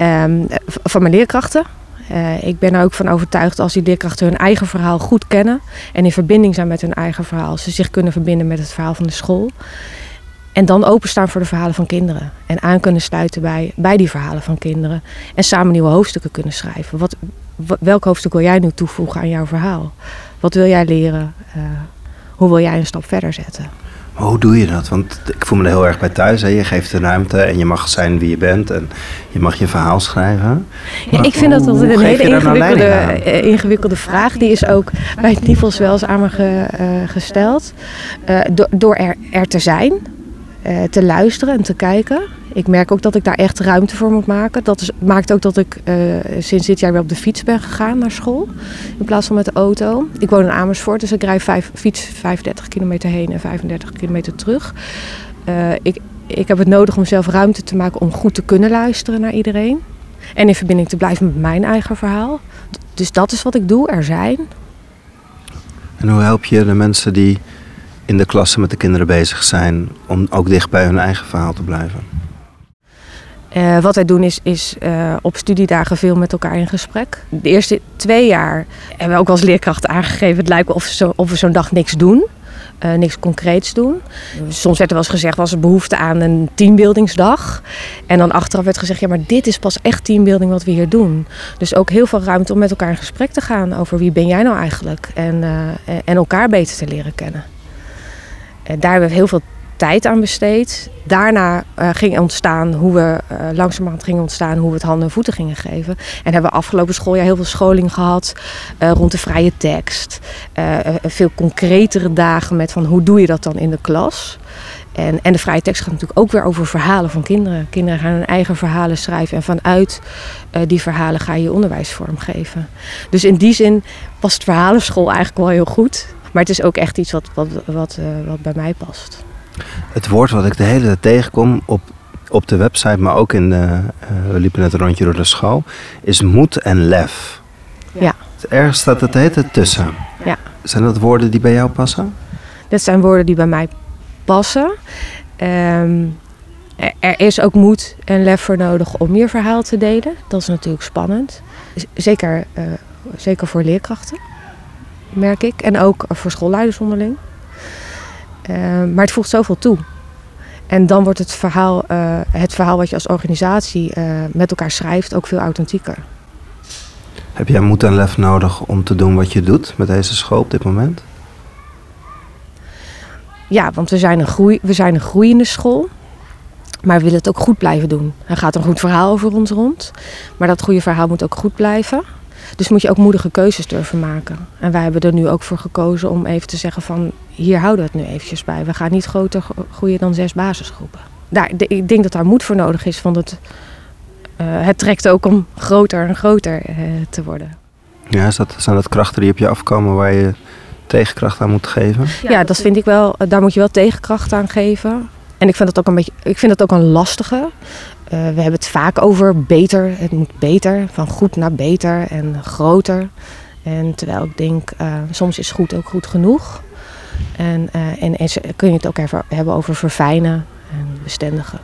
um, 0.00 0.46
van 0.82 1.02
mijn 1.02 1.14
leerkrachten. 1.14 1.64
Uh, 2.12 2.42
ik 2.42 2.58
ben 2.58 2.74
er 2.74 2.84
ook 2.84 2.92
van 2.92 3.08
overtuigd 3.08 3.58
als 3.58 3.72
die 3.72 3.82
leerkrachten 3.82 4.26
hun 4.26 4.36
eigen 4.36 4.66
verhaal 4.66 4.98
goed 4.98 5.26
kennen 5.26 5.60
en 5.92 6.04
in 6.04 6.12
verbinding 6.12 6.54
zijn 6.54 6.68
met 6.68 6.80
hun 6.80 6.94
eigen 6.94 7.24
verhaal, 7.24 7.56
ze 7.56 7.70
zich 7.70 7.90
kunnen 7.90 8.12
verbinden 8.12 8.46
met 8.46 8.58
het 8.58 8.72
verhaal 8.72 8.94
van 8.94 9.06
de 9.06 9.12
school. 9.12 9.50
En 10.52 10.64
dan 10.64 10.84
openstaan 10.84 11.28
voor 11.28 11.40
de 11.40 11.46
verhalen 11.46 11.74
van 11.74 11.86
kinderen. 11.86 12.32
En 12.46 12.62
aan 12.62 12.80
kunnen 12.80 13.00
sluiten 13.00 13.42
bij, 13.76 13.96
die 13.96 14.10
verhalen 14.10 14.42
van 14.42 14.58
kinderen. 14.58 15.02
En 15.34 15.44
samen 15.44 15.72
nieuwe 15.72 15.88
hoofdstukken 15.88 16.30
kunnen 16.30 16.52
schrijven. 16.52 16.98
Wat, 16.98 17.16
welk 17.80 18.04
hoofdstuk 18.04 18.32
wil 18.32 18.42
jij 18.42 18.58
nu 18.58 18.70
toevoegen 18.74 19.20
aan 19.20 19.28
jouw 19.28 19.46
verhaal? 19.46 19.92
Wat 20.40 20.54
wil 20.54 20.66
jij 20.66 20.84
leren? 20.84 21.34
Uh, 21.56 21.62
hoe 22.30 22.48
wil 22.48 22.60
jij 22.60 22.78
een 22.78 22.86
stap 22.86 23.04
verder 23.04 23.32
zetten? 23.32 23.70
Maar 24.16 24.26
hoe 24.26 24.38
doe 24.38 24.58
je 24.58 24.66
dat? 24.66 24.88
Want 24.88 25.20
ik 25.26 25.46
voel 25.46 25.58
me 25.58 25.64
er 25.64 25.70
heel 25.70 25.86
erg 25.86 25.98
bij 25.98 26.08
thuis. 26.08 26.42
Hè? 26.42 26.48
Je 26.48 26.64
geeft 26.64 26.90
de 26.90 26.98
ruimte 26.98 27.40
en 27.40 27.58
je 27.58 27.64
mag 27.64 27.88
zijn 27.88 28.18
wie 28.18 28.30
je 28.30 28.36
bent. 28.36 28.70
En 28.70 28.90
je 29.30 29.38
mag 29.38 29.54
je 29.54 29.66
verhaal 29.66 30.00
schrijven. 30.00 30.66
Ja, 31.10 31.22
ik 31.22 31.34
vind 31.34 31.50
dat 31.50 31.66
altijd 31.66 31.90
een 31.90 32.00
hele 32.00 32.22
ingewikkelde, 32.22 33.20
uh, 33.26 33.44
ingewikkelde 33.44 33.96
vraag. 33.96 34.36
Die 34.36 34.50
is 34.50 34.66
ook 34.66 34.90
bij 35.20 35.30
het 35.30 35.46
NIVOS 35.46 35.78
wel 35.78 35.92
eens 35.92 36.04
aan 36.04 36.20
me 36.20 36.28
ge, 36.28 36.66
uh, 36.80 36.86
gesteld. 37.06 37.72
Uh, 38.30 38.40
do, 38.52 38.64
door 38.70 38.94
er, 38.94 39.14
er 39.30 39.46
te 39.46 39.58
zijn, 39.58 39.92
uh, 40.66 40.82
te 40.90 41.04
luisteren 41.04 41.56
en 41.56 41.62
te 41.62 41.74
kijken. 41.74 42.20
Ik 42.56 42.68
merk 42.68 42.92
ook 42.92 43.02
dat 43.02 43.14
ik 43.14 43.24
daar 43.24 43.34
echt 43.34 43.60
ruimte 43.60 43.96
voor 43.96 44.10
moet 44.10 44.26
maken. 44.26 44.64
Dat 44.64 44.92
maakt 44.98 45.32
ook 45.32 45.40
dat 45.40 45.56
ik 45.56 45.76
uh, 45.84 45.94
sinds 46.38 46.66
dit 46.66 46.80
jaar 46.80 46.92
weer 46.92 47.00
op 47.00 47.08
de 47.08 47.14
fiets 47.14 47.42
ben 47.42 47.60
gegaan 47.60 47.98
naar 47.98 48.10
school. 48.10 48.48
In 48.98 49.04
plaats 49.04 49.26
van 49.26 49.36
met 49.36 49.44
de 49.44 49.50
auto. 49.54 50.08
Ik 50.18 50.30
woon 50.30 50.42
in 50.42 50.50
Amersfoort, 50.50 51.00
dus 51.00 51.12
ik 51.12 51.22
rijd 51.22 51.42
fiets 51.74 52.00
35 52.00 52.68
kilometer 52.68 53.10
heen 53.10 53.32
en 53.32 53.40
35 53.40 53.92
kilometer 53.92 54.34
terug. 54.34 54.74
Uh, 55.48 55.72
ik, 55.82 55.98
ik 56.26 56.48
heb 56.48 56.58
het 56.58 56.68
nodig 56.68 56.96
om 56.96 57.04
zelf 57.04 57.26
ruimte 57.26 57.62
te 57.62 57.76
maken 57.76 58.00
om 58.00 58.12
goed 58.12 58.34
te 58.34 58.42
kunnen 58.42 58.70
luisteren 58.70 59.20
naar 59.20 59.32
iedereen. 59.32 59.82
En 60.34 60.48
in 60.48 60.54
verbinding 60.54 60.88
te 60.88 60.96
blijven 60.96 61.26
met 61.26 61.36
mijn 61.36 61.64
eigen 61.64 61.96
verhaal. 61.96 62.40
Dus 62.94 63.12
dat 63.12 63.32
is 63.32 63.42
wat 63.42 63.54
ik 63.54 63.68
doe, 63.68 63.88
er 63.88 64.04
zijn. 64.04 64.38
En 65.96 66.08
hoe 66.08 66.20
help 66.20 66.44
je 66.44 66.64
de 66.64 66.74
mensen 66.74 67.12
die 67.12 67.38
in 68.04 68.16
de 68.16 68.26
klasse 68.26 68.60
met 68.60 68.70
de 68.70 68.76
kinderen 68.76 69.06
bezig 69.06 69.42
zijn 69.42 69.88
om 70.06 70.26
ook 70.30 70.48
dicht 70.48 70.70
bij 70.70 70.84
hun 70.84 70.98
eigen 70.98 71.26
verhaal 71.26 71.52
te 71.52 71.62
blijven? 71.62 72.15
Uh, 73.56 73.78
wat 73.78 73.94
wij 73.94 74.04
doen 74.04 74.22
is, 74.22 74.38
is 74.42 74.74
uh, 74.82 75.16
op 75.22 75.36
studiedagen 75.36 75.96
veel 75.96 76.16
met 76.16 76.32
elkaar 76.32 76.56
in 76.56 76.66
gesprek. 76.66 77.24
De 77.28 77.48
eerste 77.48 77.80
twee 77.96 78.26
jaar 78.26 78.66
hebben 78.88 79.16
we 79.16 79.20
ook 79.20 79.28
als 79.28 79.42
leerkrachten 79.42 79.90
aangegeven... 79.90 80.36
het 80.36 80.48
lijkt 80.48 80.70
of, 80.72 81.02
of 81.16 81.30
we 81.30 81.36
zo'n 81.36 81.52
dag 81.52 81.72
niks 81.72 81.92
doen. 81.92 82.26
eh, 82.78 82.92
niks 82.92 83.18
concreets 83.18 83.74
doen. 83.74 84.00
Soms 84.48 84.78
werd 84.78 84.90
er 84.90 84.96
wel 84.96 85.04
eens 85.04 85.14
gezegd, 85.14 85.36
was 85.36 85.52
er 85.52 85.58
behoefte 85.58 85.96
aan 85.96 86.20
een 86.20 86.48
teambuildingsdag. 86.54 87.62
En 88.06 88.18
dan 88.18 88.32
achteraf 88.32 88.64
werd 88.64 88.78
gezegd, 88.78 89.00
ja, 89.00 89.08
maar 89.08 89.24
dit 89.26 89.46
is 89.46 89.58
pas 89.58 89.78
echt 89.82 90.04
teambuilding 90.04 90.50
wat 90.50 90.64
we 90.64 90.70
hier 90.70 90.88
doen. 90.88 91.26
Dus 91.58 91.74
ook 91.74 91.90
heel 91.90 92.06
veel 92.06 92.22
ruimte 92.22 92.52
om 92.52 92.58
met 92.58 92.70
elkaar 92.70 92.90
in 92.90 92.96
gesprek 92.96 93.30
te 93.30 93.40
gaan 93.40 93.72
over 93.72 93.98
wie 93.98 94.12
ben 94.12 94.26
jij 94.26 94.42
nou 94.42 94.56
eigenlijk. 94.58 95.08
En, 95.14 95.44
en 96.04 96.16
elkaar 96.16 96.48
beter 96.48 96.76
te 96.76 96.86
leren 96.86 97.14
kennen. 97.14 97.44
En 98.62 98.80
daar 98.80 98.90
hebben 98.90 99.08
we 99.08 99.14
heel 99.14 99.28
veel 99.28 99.42
tijd 99.76 100.06
aan 100.06 100.20
besteed. 100.20 100.90
Daarna 101.04 101.64
uh, 101.78 101.88
ging 101.92 102.18
ontstaan 102.18 102.72
hoe 102.72 102.94
we 102.94 103.18
uh, 103.32 103.38
langzamerhand 103.52 104.04
gingen 104.04 104.20
ontstaan 104.20 104.58
hoe 104.58 104.68
we 104.68 104.74
het 104.74 104.84
handen 104.84 105.04
en 105.04 105.10
voeten 105.10 105.32
gingen 105.32 105.56
geven. 105.56 105.96
En 106.24 106.32
hebben 106.32 106.50
we 106.50 106.56
afgelopen 106.56 106.94
schooljaar 106.94 107.24
heel 107.24 107.36
veel 107.36 107.44
scholing 107.44 107.94
gehad 107.94 108.32
uh, 108.78 108.90
rond 108.90 109.10
de 109.12 109.18
vrije 109.18 109.52
tekst. 109.56 110.20
veel 111.02 111.30
concretere 111.34 112.12
dagen 112.12 112.56
met 112.56 112.72
van 112.72 112.84
hoe 112.84 113.02
doe 113.02 113.20
je 113.20 113.26
dat 113.26 113.42
dan 113.42 113.58
in 113.58 113.70
de 113.70 113.78
klas. 113.80 114.38
En, 114.92 115.18
en 115.22 115.32
de 115.32 115.38
vrije 115.38 115.62
tekst 115.62 115.82
gaat 115.82 115.92
natuurlijk 115.92 116.18
ook 116.18 116.30
weer 116.30 116.44
over 116.44 116.66
verhalen 116.66 117.10
van 117.10 117.22
kinderen. 117.22 117.66
Kinderen 117.70 118.00
gaan 118.00 118.12
hun 118.12 118.26
eigen 118.26 118.56
verhalen 118.56 118.98
schrijven 118.98 119.36
en 119.36 119.42
vanuit 119.42 120.00
die 120.66 120.82
verhalen 120.82 121.20
ga 121.20 121.34
je 121.34 121.42
je 121.42 121.52
onderwijs 121.52 121.92
vormgeven. 121.92 122.68
Dus 123.10 123.24
in 123.24 123.34
die 123.34 123.52
zin 123.52 123.84
was 124.20 124.34
het 124.34 124.44
verhalenschool 124.44 125.06
eigenlijk 125.06 125.38
wel 125.38 125.48
heel 125.48 125.64
goed. 125.64 126.06
Maar 126.32 126.42
het 126.42 126.50
is 126.50 126.62
ook 126.62 126.76
echt 126.76 126.98
iets 126.98 127.12
wat, 127.12 127.30
wat, 127.34 127.48
wat, 127.64 127.98
wat 128.26 128.40
bij 128.40 128.52
mij 128.54 128.74
past. 128.74 129.24
Het 129.92 130.08
woord 130.08 130.30
wat 130.30 130.46
ik 130.46 130.56
de 130.56 130.62
hele 130.62 130.84
tijd 130.84 131.02
tegenkom 131.02 131.60
op, 131.64 131.80
op 132.28 132.48
de 132.48 132.56
website, 132.56 132.98
maar 132.98 133.14
ook 133.14 133.32
in 133.32 133.50
de, 133.50 133.56
uh, 133.56 134.32
we 134.32 134.40
liepen 134.40 134.60
net 134.60 134.72
een 134.72 134.78
rondje 134.78 135.04
door 135.04 135.14
de 135.14 135.24
school, 135.24 135.62
is 136.00 136.22
moed 136.22 136.56
en 136.56 136.88
lef. 136.88 137.40
Ja. 137.92 138.14
Ergens 138.48 138.78
staat 138.78 139.00
het 139.00 139.14
hele 139.14 139.30
tijd 139.30 139.52
tussen. 139.52 139.94
Ja. 140.24 140.36
Zijn 140.62 140.82
dat 140.82 140.98
woorden 140.98 141.30
die 141.30 141.40
bij 141.40 141.52
jou 141.52 141.70
passen? 141.70 142.14
Dat 142.68 142.82
zijn 142.82 143.00
woorden 143.00 143.26
die 143.26 143.34
bij 143.34 143.46
mij 143.46 143.68
passen. 144.24 144.70
Um, 145.40 146.18
er 146.98 147.20
is 147.20 147.40
ook 147.40 147.54
moed 147.54 147.96
en 148.04 148.24
lef 148.24 148.40
voor 148.40 148.56
nodig 148.56 148.96
om 148.96 149.14
je 149.16 149.28
verhaal 149.28 149.62
te 149.62 149.76
delen. 149.76 150.14
Dat 150.28 150.40
is 150.40 150.46
natuurlijk 150.46 150.82
spannend. 150.82 151.42
Zeker, 151.94 152.46
uh, 152.58 152.64
zeker 153.16 153.46
voor 153.46 153.62
leerkrachten, 153.62 154.18
merk 155.08 155.42
ik. 155.42 155.60
En 155.60 155.78
ook 155.78 156.04
voor 156.08 156.30
schoolleiders 156.30 156.78
onderling. 156.78 157.16
Uh, 158.50 158.56
maar 158.94 159.04
het 159.04 159.12
voegt 159.12 159.28
zoveel 159.28 159.58
toe. 159.58 159.78
En 160.66 160.86
dan 160.86 161.04
wordt 161.04 161.18
het 161.18 161.32
verhaal, 161.32 161.84
uh, 161.90 162.20
het 162.30 162.54
verhaal 162.54 162.76
wat 162.76 162.88
je 162.88 162.94
als 162.94 163.06
organisatie 163.06 163.92
uh, 163.98 164.04
met 164.32 164.50
elkaar 164.50 164.70
schrijft 164.70 165.14
ook 165.14 165.26
veel 165.26 165.38
authentieker. 165.38 165.96
Heb 167.32 167.48
jij 167.48 167.60
moed 167.60 167.82
en 167.82 167.94
lef 167.94 168.16
nodig 168.16 168.60
om 168.60 168.84
te 168.84 168.94
doen 168.94 169.14
wat 169.14 169.32
je 169.32 169.42
doet 169.42 169.74
met 169.76 169.86
deze 169.86 170.14
school 170.14 170.40
op 170.40 170.50
dit 170.50 170.64
moment? 170.64 171.02
Ja, 173.48 173.70
want 173.72 173.90
we 173.90 173.98
zijn 173.98 174.20
een, 174.20 174.26
groei, 174.26 174.58
we 174.62 174.72
zijn 174.72 174.94
een 174.94 175.00
groeiende 175.00 175.44
school. 175.44 175.88
Maar 176.82 176.96
we 176.96 177.02
willen 177.02 177.18
het 177.18 177.28
ook 177.28 177.38
goed 177.38 177.58
blijven 177.58 177.88
doen. 177.88 178.12
Er 178.26 178.36
gaat 178.36 178.54
een 178.54 178.62
goed 178.62 178.80
verhaal 178.80 179.10
over 179.10 179.34
ons 179.34 179.50
rond. 179.50 179.90
Maar 180.36 180.48
dat 180.48 180.62
goede 180.62 180.80
verhaal 180.80 181.06
moet 181.06 181.22
ook 181.22 181.34
goed 181.34 181.54
blijven. 181.54 182.02
Dus 182.56 182.68
moet 182.68 182.82
je 182.82 182.90
ook 182.90 182.96
moedige 182.96 183.30
keuzes 183.30 183.66
durven 183.66 184.00
maken. 184.00 184.36
En 184.60 184.72
wij 184.72 184.82
hebben 184.82 185.00
er 185.00 185.12
nu 185.12 185.28
ook 185.28 185.42
voor 185.42 185.58
gekozen 185.58 186.10
om 186.10 186.26
even 186.26 186.46
te 186.46 186.56
zeggen 186.56 186.82
van... 186.82 187.12
hier 187.28 187.58
houden 187.58 187.84
we 187.84 187.90
het 187.92 188.06
nu 188.06 188.14
eventjes 188.14 188.44
bij. 188.44 188.64
We 188.64 188.74
gaan 188.74 188.90
niet 188.90 189.04
groter 189.04 189.44
groeien 189.72 189.98
dan 189.98 190.14
zes 190.14 190.32
basisgroepen. 190.32 191.00
Daar, 191.28 191.50
ik 191.56 191.88
denk 191.88 192.02
dat 192.02 192.12
daar 192.12 192.26
moed 192.26 192.42
voor 192.42 192.56
nodig 192.56 192.86
is. 192.86 193.02
Want 193.02 193.16
het, 193.16 193.38
uh, 194.40 194.46
het 194.48 194.78
trekt 194.78 195.08
ook 195.08 195.26
om 195.26 195.46
groter 195.56 196.08
en 196.08 196.16
groter 196.16 196.62
uh, 196.68 196.74
te 197.10 197.22
worden. 197.22 197.52
Ja, 198.08 198.26
is 198.26 198.36
dat, 198.36 198.54
zijn 198.58 198.76
dat 198.76 198.88
krachten 198.88 199.20
die 199.20 199.30
op 199.30 199.38
je 199.38 199.48
afkomen 199.48 199.94
waar 199.94 200.12
je 200.12 200.34
tegenkracht 200.86 201.40
aan 201.40 201.50
moet 201.50 201.66
geven? 201.66 202.06
Ja, 202.22 202.30
ja 202.30 202.44
dat 202.44 202.56
vind 202.56 202.76
ik 202.76 202.84
wel. 202.84 203.14
Daar 203.28 203.40
moet 203.40 203.54
je 203.54 203.60
wel 203.60 203.68
tegenkracht 203.68 204.32
aan 204.32 204.48
geven. 204.48 205.08
En 205.38 205.48
ik 205.48 205.56
vind 205.56 205.68
dat 205.74 205.78
ook 205.78 205.86
een 205.86 205.94
beetje, 205.94 206.12
ik 206.22 206.38
vind 206.38 206.58
dat 206.58 206.70
ook 206.70 206.78
een 206.78 206.86
lastige. 206.86 207.48
Uh, 208.06 208.10
we 208.10 208.16
hebben 208.16 208.52
het 208.52 208.68
vaak 208.68 209.02
over 209.02 209.42
beter, 209.42 209.90
het 209.98 210.12
moet 210.12 210.38
beter, 210.38 210.86
van 210.92 211.08
goed 211.08 211.36
naar 211.36 211.52
beter 211.52 212.06
en 212.10 212.42
groter. 212.44 213.08
En 213.62 213.94
terwijl 213.94 214.24
ik 214.24 214.36
denk, 214.36 214.70
uh, 214.80 214.86
soms 215.10 215.38
is 215.38 215.50
goed 215.50 215.74
ook 215.74 215.88
goed 215.88 216.06
genoeg. 216.06 216.62
En, 217.36 217.68
uh, 217.76 218.02
en, 218.02 218.16
en 218.16 218.28
kun 218.56 218.68
je 218.68 218.74
het 218.74 218.86
ook 218.86 218.98
even 218.98 219.22
hebben 219.28 219.54
over 219.54 219.74
verfijnen 219.74 220.46
en 220.70 220.98
bestendigen. 221.02 221.58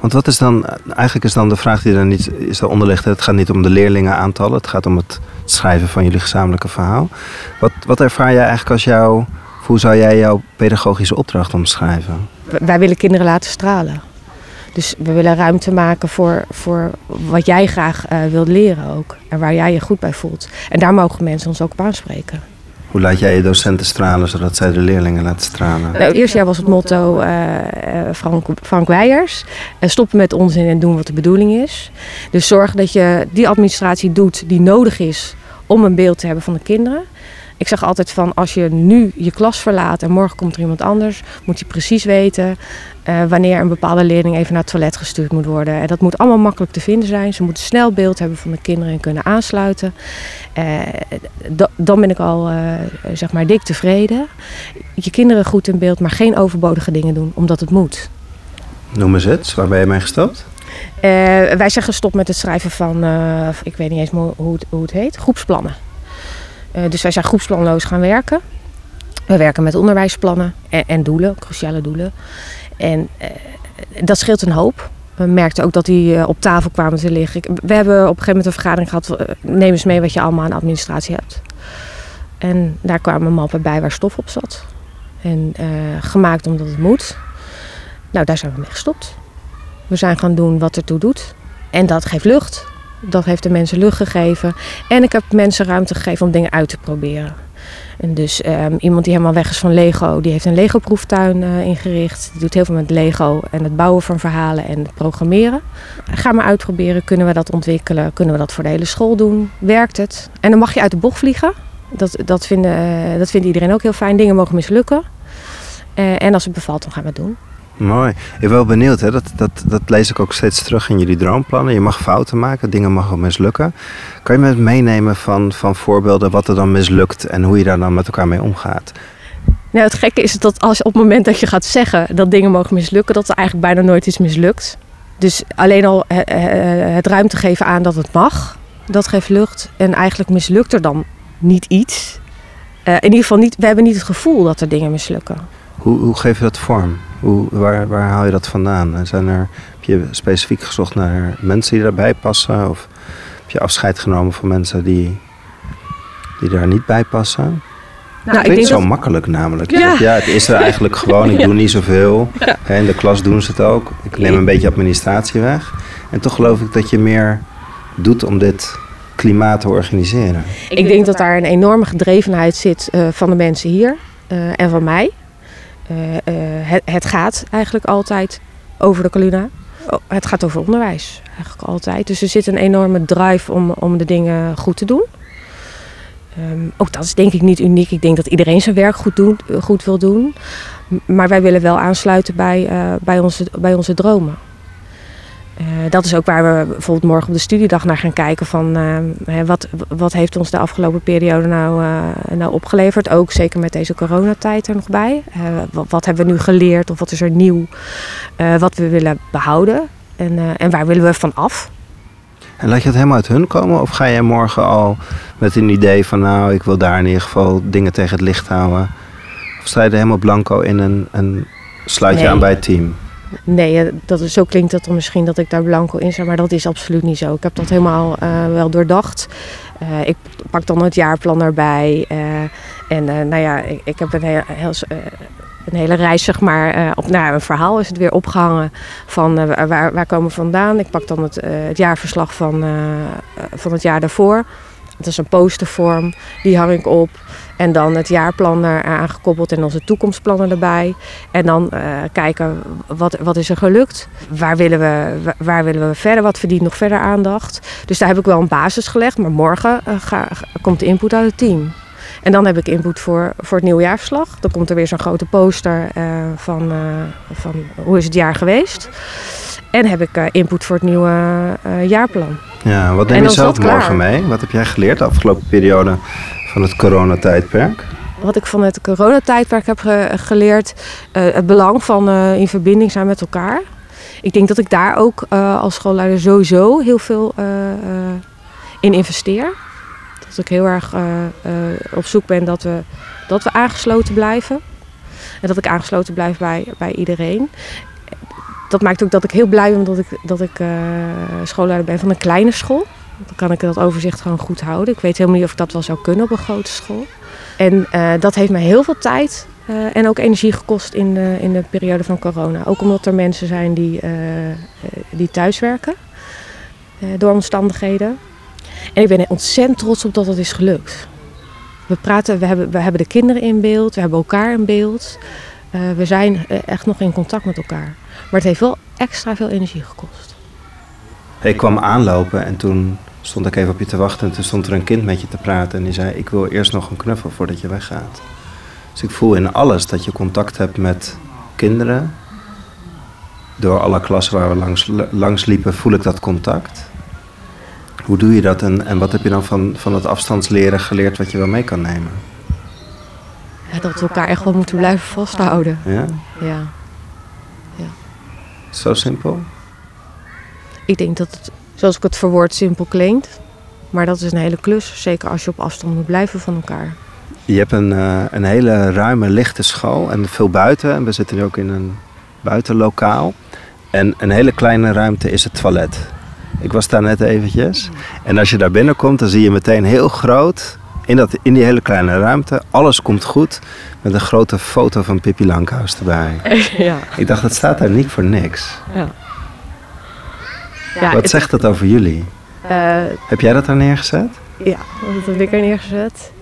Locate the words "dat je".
32.74-33.26, 131.24-131.46, 166.72-166.98, 339.86-340.12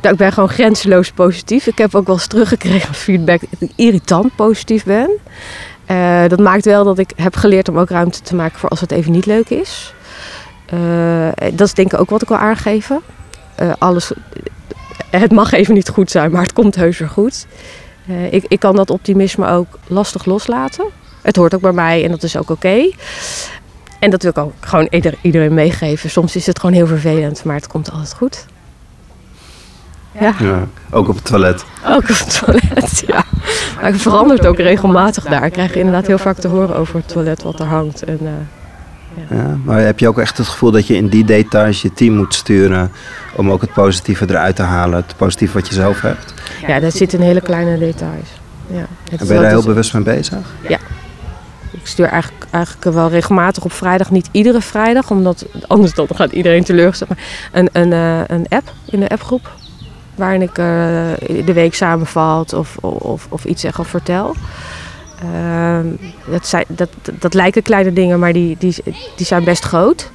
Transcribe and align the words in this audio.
Nou, 0.00 0.12
ik 0.12 0.18
ben 0.20 0.32
gewoon 0.32 0.48
grenzeloos 0.48 1.10
positief. 1.12 1.66
Ik 1.66 1.78
heb 1.78 1.94
ook 1.94 2.06
wel 2.06 2.14
eens 2.16 2.26
teruggekregen 2.26 2.94
feedback 2.94 3.40
dat 3.40 3.60
ik 3.60 3.70
irritant 3.76 4.36
positief 4.36 4.84
ben. 4.84 5.10
Eh, 5.86 6.22
dat 6.28 6.38
maakt 6.38 6.64
wel 6.64 6.84
dat 6.84 6.98
ik 6.98 7.10
heb 7.16 7.36
geleerd 7.36 7.68
om 7.68 7.78
ook 7.78 7.90
ruimte 7.90 8.20
te 8.20 8.34
maken 8.34 8.58
voor 8.58 8.68
als 8.68 8.80
het 8.80 8.90
even 8.92 9.12
niet 9.12 9.26
leuk 9.26 9.48
is. 9.50 9.94
Eh, 10.66 10.78
dat 11.52 11.66
is 11.66 11.74
denk 11.74 11.92
ik 11.92 12.00
ook 12.00 12.10
wat 12.10 12.22
ik 12.22 12.28
wil 12.28 12.36
aangeven. 12.36 13.00
Eh, 13.58 13.72
alles, 13.78 14.12
het 15.10 15.32
mag 15.32 15.52
even 15.52 15.74
niet 15.74 15.88
goed 15.88 16.10
zijn, 16.10 16.30
maar 16.30 16.42
het 16.42 16.52
komt 16.52 16.74
heus 16.74 16.98
weer 16.98 17.08
goed. 17.08 17.46
Eh, 18.06 18.32
ik, 18.32 18.44
ik 18.48 18.60
kan 18.60 18.76
dat 18.76 18.90
optimisme 18.90 19.48
ook 19.48 19.66
lastig 19.86 20.24
loslaten. 20.24 20.84
Het 21.22 21.36
hoort 21.36 21.54
ook 21.54 21.60
bij 21.60 21.72
mij 21.72 22.04
en 22.04 22.10
dat 22.10 22.22
is 22.22 22.36
ook 22.36 22.50
oké. 22.50 22.90
En 23.98 24.10
dat 24.10 24.22
wil 24.22 24.30
ik 24.30 24.38
ook 24.38 24.52
gewoon 24.60 24.86
ieder- 24.90 25.14
iedereen 25.20 25.54
meegeven. 25.54 26.10
Soms 26.10 26.36
is 26.36 26.46
het 26.46 26.58
gewoon 26.60 26.74
heel 26.74 26.86
vervelend, 26.86 27.44
maar 27.44 27.54
het 27.56 27.66
komt 27.66 27.90
altijd 27.90 28.14
goed. 28.14 28.46
Ja, 30.20 30.34
Ja, 30.40 30.66
ook 30.90 31.08
op 31.08 31.14
het 31.14 31.24
toilet. 31.24 31.64
ook 31.86 32.00
op 32.02 32.06
het 32.08 32.38
toilet, 32.44 33.02
ja. 33.06 33.24
Maar 33.80 33.92
het 33.92 34.00
verandert 34.02 34.46
ook 34.46 34.56
regelmatig 34.58 35.24
daar. 35.24 35.44
Ik 35.44 35.52
krijg 35.52 35.74
inderdaad 35.74 36.06
heel 36.06 36.18
vaak 36.18 36.36
te 36.38 36.48
horen 36.48 36.76
over 36.76 36.94
het 36.96 37.08
toilet 37.08 37.42
wat 37.42 37.60
er 37.60 37.66
hangt. 37.66 38.02
En, 38.02 38.18
eh, 38.22 38.32
Ja, 39.30 39.58
maar 39.64 39.80
heb 39.80 39.98
je 39.98 40.08
ook 40.08 40.18
echt 40.18 40.38
het 40.38 40.46
gevoel 40.46 40.70
dat 40.70 40.86
je 40.86 40.96
in 40.96 41.08
die 41.08 41.24
details 41.24 41.82
je 41.82 41.92
team 41.92 42.14
moet 42.14 42.34
sturen 42.34 42.90
om 43.34 43.50
ook 43.50 43.60
het 43.60 43.72
positieve 43.72 44.24
eruit 44.28 44.56
te 44.56 44.62
halen, 44.62 44.96
het 44.96 45.16
positieve 45.16 45.58
wat 45.58 45.68
je 45.68 45.74
zelf 45.74 46.00
hebt? 46.00 46.34
ja, 46.66 46.80
daar 46.80 46.92
zitten 46.92 47.20
hele 47.20 47.40
kleine 47.40 47.78
details. 47.78 48.28
Ja. 48.66 48.86
En 49.10 49.26
ben 49.26 49.26
je 49.26 49.34
daar 49.34 49.50
heel 49.50 49.64
bewust 49.64 49.94
mee 49.94 50.02
bezig? 50.02 50.38
Ik 51.70 51.86
stuur 51.86 52.06
eigenlijk, 52.06 52.46
eigenlijk 52.50 52.96
wel 52.96 53.08
regelmatig 53.08 53.64
op 53.64 53.72
vrijdag, 53.72 54.10
niet 54.10 54.28
iedere 54.32 54.60
vrijdag, 54.60 55.10
omdat 55.10 55.46
anders 55.66 55.94
dan 55.94 56.08
gaat 56.14 56.32
iedereen 56.32 56.64
teleurgesteld. 56.64 57.10
Maar 57.10 57.18
een, 57.52 57.68
een, 57.72 57.92
eh, 57.92 58.36
een 58.36 58.46
app 58.48 58.72
in 58.90 59.00
de 59.00 59.08
appgroep 59.08 59.50
waarin 60.14 60.42
ik 60.42 60.58
uh, 60.58 60.64
de 61.44 61.52
week 61.52 61.74
samenvat 61.74 62.52
of, 62.52 62.76
of, 62.80 63.26
of 63.28 63.44
iets 63.44 63.60
zeg 63.60 63.78
of 63.78 63.88
vertel. 63.88 64.34
Uh, 65.24 65.78
dat, 66.30 66.46
zijn, 66.46 66.64
dat, 66.68 66.88
dat 67.18 67.34
lijken 67.34 67.62
kleine 67.62 67.92
dingen, 67.92 68.18
maar 68.18 68.32
die, 68.32 68.56
die, 68.58 68.74
die 69.16 69.26
zijn 69.26 69.44
best 69.44 69.64
groot, 69.64 70.10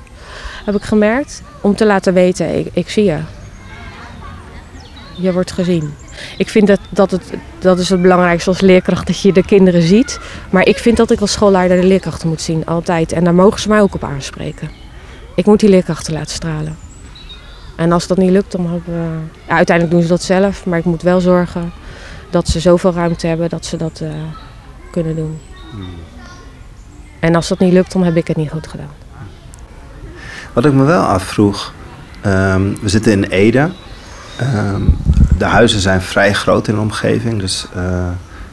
heb 0.66 0.76
ik 0.76 0.84
gemerkt. 0.84 1.42
Om 1.62 1.76
te 1.76 1.86
laten 1.86 2.14
weten, 2.14 2.58
ik, 2.58 2.68
ik 2.74 2.90
zie 2.90 3.04
je. 3.04 3.18
Je 5.16 5.34
wordt 5.34 5.52
gezien. 5.52 5.94
Ik 6.38 6.50
vind 6.50 6.68
dat, 6.68 6.80
dat, 6.90 7.12
het, 7.12 7.34
dat 7.60 7.80
is 7.80 7.90
het 7.90 8.02
belangrijkste 8.02 8.50
als 8.50 8.62
leerkracht, 8.62 9.08
dat 9.08 9.22
je 9.22 9.34
de 9.34 9.46
kinderen 9.46 9.82
ziet. 9.82 10.20
Maar 10.50 10.66
ik 10.66 10.78
vind 10.78 10.98
dat 10.98 11.12
ik 11.12 11.22
als 11.22 11.32
schoolleider 11.32 11.82
de 11.82 11.88
leerkrachten 11.88 12.28
moet 12.28 12.42
zien, 12.42 12.66
altijd. 12.66 13.12
En 13.12 13.24
daar 13.24 13.36
mogen 13.36 13.60
ze 13.60 13.70
mij 13.70 13.82
ook 13.82 13.96
op 13.96 14.04
aanspreken. 14.04 14.70
Ik 15.36 15.46
moet 15.46 15.60
die 15.60 15.70
leerkrachten 15.70 16.14
laten 16.14 16.36
stralen. 16.36 16.78
En 17.76 17.92
als 17.92 18.08
dat 18.08 18.18
niet 18.18 18.32
lukt, 18.32 18.52
dan 18.52 18.62
hebben 18.62 18.94
we... 18.94 19.20
Ja, 19.48 19.56
uiteindelijk 19.56 19.96
doen 19.96 20.06
ze 20.06 20.14
dat 20.14 20.24
zelf, 20.24 20.66
maar 20.66 20.80
ik 20.80 20.86
moet 20.86 21.02
wel 21.02 21.20
zorgen 21.20 21.72
dat 22.30 22.48
ze 22.48 22.60
zoveel 22.60 22.94
ruimte 22.94 23.28
hebben 23.28 23.50
dat 23.50 23.66
ze 23.66 23.78
dat 23.78 24.00
uh, 24.04 24.10
kunnen 24.94 25.16
doen. 25.16 25.40
En 27.20 27.36
als 27.36 27.48
dat 27.48 27.60
niet 27.60 27.74
lukt, 27.74 27.92
dan 27.94 28.04
heb 28.04 28.16
ik 28.16 28.28
het 28.28 28.38
niet 28.38 28.52
goed 28.52 28.68
gedaan. 28.68 28.94
Wat 30.54 30.66
ik 30.66 30.74
me 30.74 30.84
wel 30.84 31.04
afvroeg, 31.04 31.74
um, 32.26 32.78
we 32.82 32.90
zitten 32.90 33.12
in 33.12 33.24
Ede. 33.24 33.72
Um, 34.42 34.98
de 35.38 35.46
huizen 35.46 35.80
zijn 35.80 36.02
vrij 36.02 36.34
groot 36.34 36.68
in 36.68 36.76
de 36.76 36.82
omgeving, 36.82 37.40
dus 37.40 37.68
uh, 37.76 38.08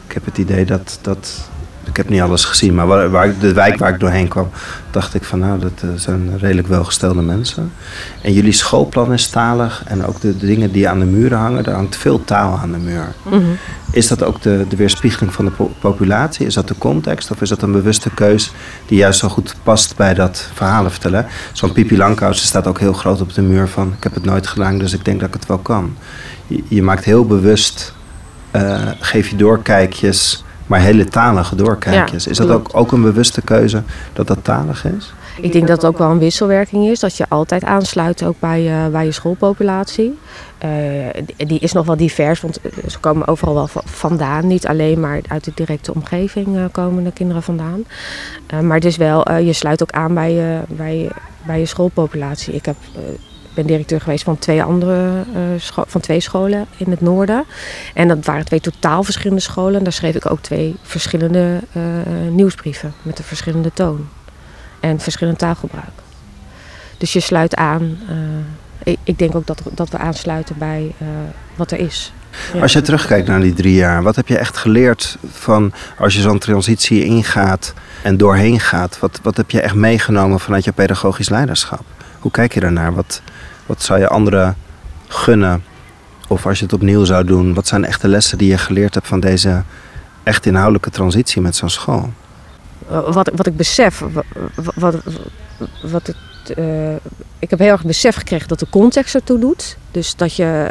ik 0.06 0.12
heb 0.12 0.24
het 0.24 0.38
idee 0.38 0.64
dat, 0.64 0.98
dat 1.02 1.50
ik 1.84 1.96
heb 1.96 2.08
niet 2.08 2.20
alles 2.20 2.44
gezien, 2.44 2.74
maar 2.74 2.86
waar, 2.86 3.10
waar, 3.10 3.38
de 3.38 3.52
wijk 3.52 3.78
waar 3.78 3.92
ik 3.92 4.00
doorheen 4.00 4.28
kwam, 4.28 4.48
dacht 4.90 5.14
ik 5.14 5.24
van 5.24 5.38
nou, 5.38 5.58
dat 5.58 5.82
uh, 5.84 5.90
zijn 5.96 6.38
redelijk 6.38 6.68
welgestelde 6.68 7.22
mensen. 7.22 7.72
En 8.22 8.32
jullie 8.32 8.52
schoolplan 8.52 9.12
is 9.12 9.28
talig 9.28 9.82
en 9.86 10.06
ook 10.06 10.20
de, 10.20 10.36
de, 10.36 10.46
dingen 10.46 10.72
die 10.72 10.88
aan 10.88 10.98
de 10.98 11.04
muren 11.04 11.38
hangen, 11.38 11.66
er 11.66 11.74
hangt 11.74 11.96
veel 11.96 12.24
taal 12.24 12.58
aan 12.58 12.72
de 12.72 12.78
muur. 12.78 13.12
Mhm. 13.22 13.40
Is 13.92 14.08
dat 14.08 14.22
ook 14.22 14.42
de, 14.42 14.64
de 14.68 14.76
weerspiegeling 14.76 15.34
van 15.34 15.44
de 15.44 15.50
populatie? 15.80 16.46
Is 16.46 16.54
dat 16.54 16.68
de 16.68 16.78
context 16.78 17.30
of 17.30 17.40
is 17.40 17.48
dat 17.48 17.62
een 17.62 17.72
bewuste 17.72 18.10
keus 18.10 18.52
die 18.86 18.98
juist 18.98 19.18
zo 19.18 19.28
goed 19.28 19.54
past 19.62 19.96
bij 19.96 20.14
dat 20.14 20.48
verhalen 20.54 20.90
vertellen? 20.90 21.26
Zo'n 21.52 21.72
Pipi 21.72 21.96
Langkous 21.96 22.42
staat 22.42 22.66
ook 22.66 22.78
heel 22.78 22.92
groot 22.92 23.20
op 23.20 23.34
de 23.34 23.42
muur 23.42 23.68
van 23.68 23.92
ik 23.96 24.02
heb 24.02 24.14
het 24.14 24.24
nooit 24.24 24.46
gedaan, 24.46 24.78
dus 24.78 24.92
ik 24.92 25.04
denk 25.04 25.20
dat 25.20 25.28
ik 25.28 25.34
het 25.34 25.46
wel 25.46 25.58
kan. 25.58 25.96
Je, 26.46 26.62
je 26.68 26.82
maakt 26.82 27.04
heel 27.04 27.26
bewust, 27.26 27.94
uh, 28.56 28.80
geef 29.00 29.28
je 29.28 29.36
doorkijkjes 29.36 30.44
maar 30.70 30.80
hele 30.80 31.04
talige 31.04 31.54
doorkijkjes. 31.54 32.26
is 32.26 32.36
dat 32.36 32.50
ook, 32.50 32.68
ook 32.72 32.92
een 32.92 33.02
bewuste 33.02 33.42
keuze 33.42 33.82
dat 34.12 34.26
dat 34.26 34.44
talig 34.44 34.84
is? 34.84 35.12
Ik 35.40 35.52
denk 35.52 35.66
dat 35.66 35.76
het 35.76 35.90
ook 35.90 35.98
wel 35.98 36.10
een 36.10 36.18
wisselwerking 36.18 36.88
is. 36.88 37.00
Dat 37.00 37.16
je 37.16 37.24
altijd 37.28 37.64
aansluit 37.64 38.22
ook 38.24 38.36
bij, 38.38 38.64
uh, 38.64 38.86
bij 38.86 39.04
je 39.04 39.12
schoolpopulatie. 39.12 40.18
Uh, 40.64 40.68
die 41.36 41.58
is 41.58 41.72
nog 41.72 41.86
wel 41.86 41.96
divers, 41.96 42.40
want 42.40 42.60
ze 42.86 42.98
komen 42.98 43.28
overal 43.28 43.54
wel 43.54 43.68
vandaan. 43.84 44.46
Niet 44.46 44.66
alleen 44.66 45.00
maar 45.00 45.20
uit 45.28 45.44
de 45.44 45.52
directe 45.54 45.94
omgeving 45.94 46.56
uh, 46.56 46.64
komen 46.72 47.04
de 47.04 47.12
kinderen 47.12 47.42
vandaan. 47.42 47.84
maar 48.62 48.76
het 48.76 48.84
is 48.84 48.96
wel, 48.96 49.32
je 49.32 49.52
sluit 49.52 49.82
ook 49.82 49.92
aan 49.92 50.14
bij, 50.14 50.32
je 50.32 50.60
bij, 50.68 51.10
bij 51.46 51.58
je 51.58 51.66
schoolpopulatie. 51.66 52.54
Ik 52.54 52.64
heb 52.64 52.76
ben 53.60 53.72
directeur 53.72 54.00
geweest 54.00 54.24
van 54.24 54.38
twee 54.38 54.62
andere 54.62 55.24
uh, 55.34 55.84
van 55.86 56.00
twee 56.00 56.20
scholen 56.20 56.66
in 56.76 56.90
het 56.90 57.00
noorden. 57.00 57.44
En 57.94 58.08
dat 58.08 58.24
waren 58.24 58.44
twee 58.44 58.60
totaal 58.60 59.02
verschillende 59.02 59.42
scholen. 59.42 59.78
En 59.78 59.84
daar 59.84 59.92
schreef 59.92 60.14
ik 60.14 60.30
ook 60.30 60.40
twee 60.40 60.76
verschillende 60.82 61.60
uh, 61.76 61.82
nieuwsbrieven 62.30 62.92
met 63.02 63.18
een 63.18 63.24
verschillende 63.24 63.72
toon 63.72 64.08
en 64.80 65.00
verschillend 65.00 65.38
taalgebruik. 65.38 65.92
Dus 66.98 67.12
je 67.12 67.20
sluit 67.20 67.54
aan. 67.54 67.82
Uh, 67.82 68.16
ik, 68.82 68.98
ik, 69.04 69.18
denk 69.18 69.34
ook 69.34 69.46
dat, 69.46 69.62
dat 69.72 69.90
we 69.90 69.98
aansluiten 69.98 70.58
bij 70.58 70.94
wat 71.56 71.70
er 71.70 71.78
is. 71.78 72.12
Als 72.60 72.72
je 72.72 72.80
terugkijkt 72.80 73.28
naar 73.28 73.40
die 73.40 73.52
drie 73.52 73.74
jaar, 73.74 74.02
wat 74.02 74.16
heb 74.16 74.28
je 74.28 74.38
echt 74.38 74.56
geleerd 74.56 75.16
van 75.32 75.72
als 75.98 76.14
je 76.14 76.20
zo'n 76.20 76.38
transitie 76.38 77.04
ingaat 77.04 77.74
en 78.02 78.16
doorheen 78.16 78.60
gaat? 78.60 78.98
Wat, 78.98 79.20
wat 79.22 79.36
heb 79.36 79.50
je 79.50 79.60
echt 79.60 79.74
meegenomen 79.74 80.40
vanuit 80.40 80.64
je 80.64 80.72
pedagogisch 80.72 81.28
leiderschap? 81.28 81.84
Hoe 82.20 82.30
kijk 82.30 82.54
je 82.54 82.60
daarnaar? 82.60 82.94
Wat, 82.94 83.22
wat 83.70 83.82
zou 83.82 84.00
je 84.00 84.08
anderen 84.08 84.56
gunnen? 85.08 85.64
Of 86.28 86.46
als 86.46 86.58
je 86.58 86.64
het 86.64 86.72
opnieuw 86.72 87.04
zou 87.04 87.24
doen, 87.24 87.54
wat 87.54 87.66
zijn 87.66 87.84
echte 87.84 88.08
lessen 88.08 88.38
die 88.38 88.48
je 88.48 88.58
geleerd 88.58 88.94
hebt 88.94 89.06
van 89.06 89.20
deze 89.20 89.62
echt 90.22 90.46
inhoudelijke 90.46 90.90
transitie 90.90 91.40
met 91.42 91.56
zo'n 91.56 91.70
school? 91.70 92.12
Wat, 92.88 93.30
wat 93.34 93.46
ik 93.46 93.56
besef, 93.56 94.02
wat, 94.74 94.96
wat, 95.82 96.06
het, 96.06 96.16
uh, 96.56 96.94
ik 97.38 97.50
heb 97.50 97.58
heel 97.58 97.70
erg 97.70 97.84
besef 97.84 98.16
gekregen 98.16 98.48
dat 98.48 98.58
de 98.58 98.66
context 98.70 99.14
ertoe 99.14 99.38
doet. 99.38 99.76
Dus 99.90 100.16
dat 100.16 100.36
je, 100.36 100.70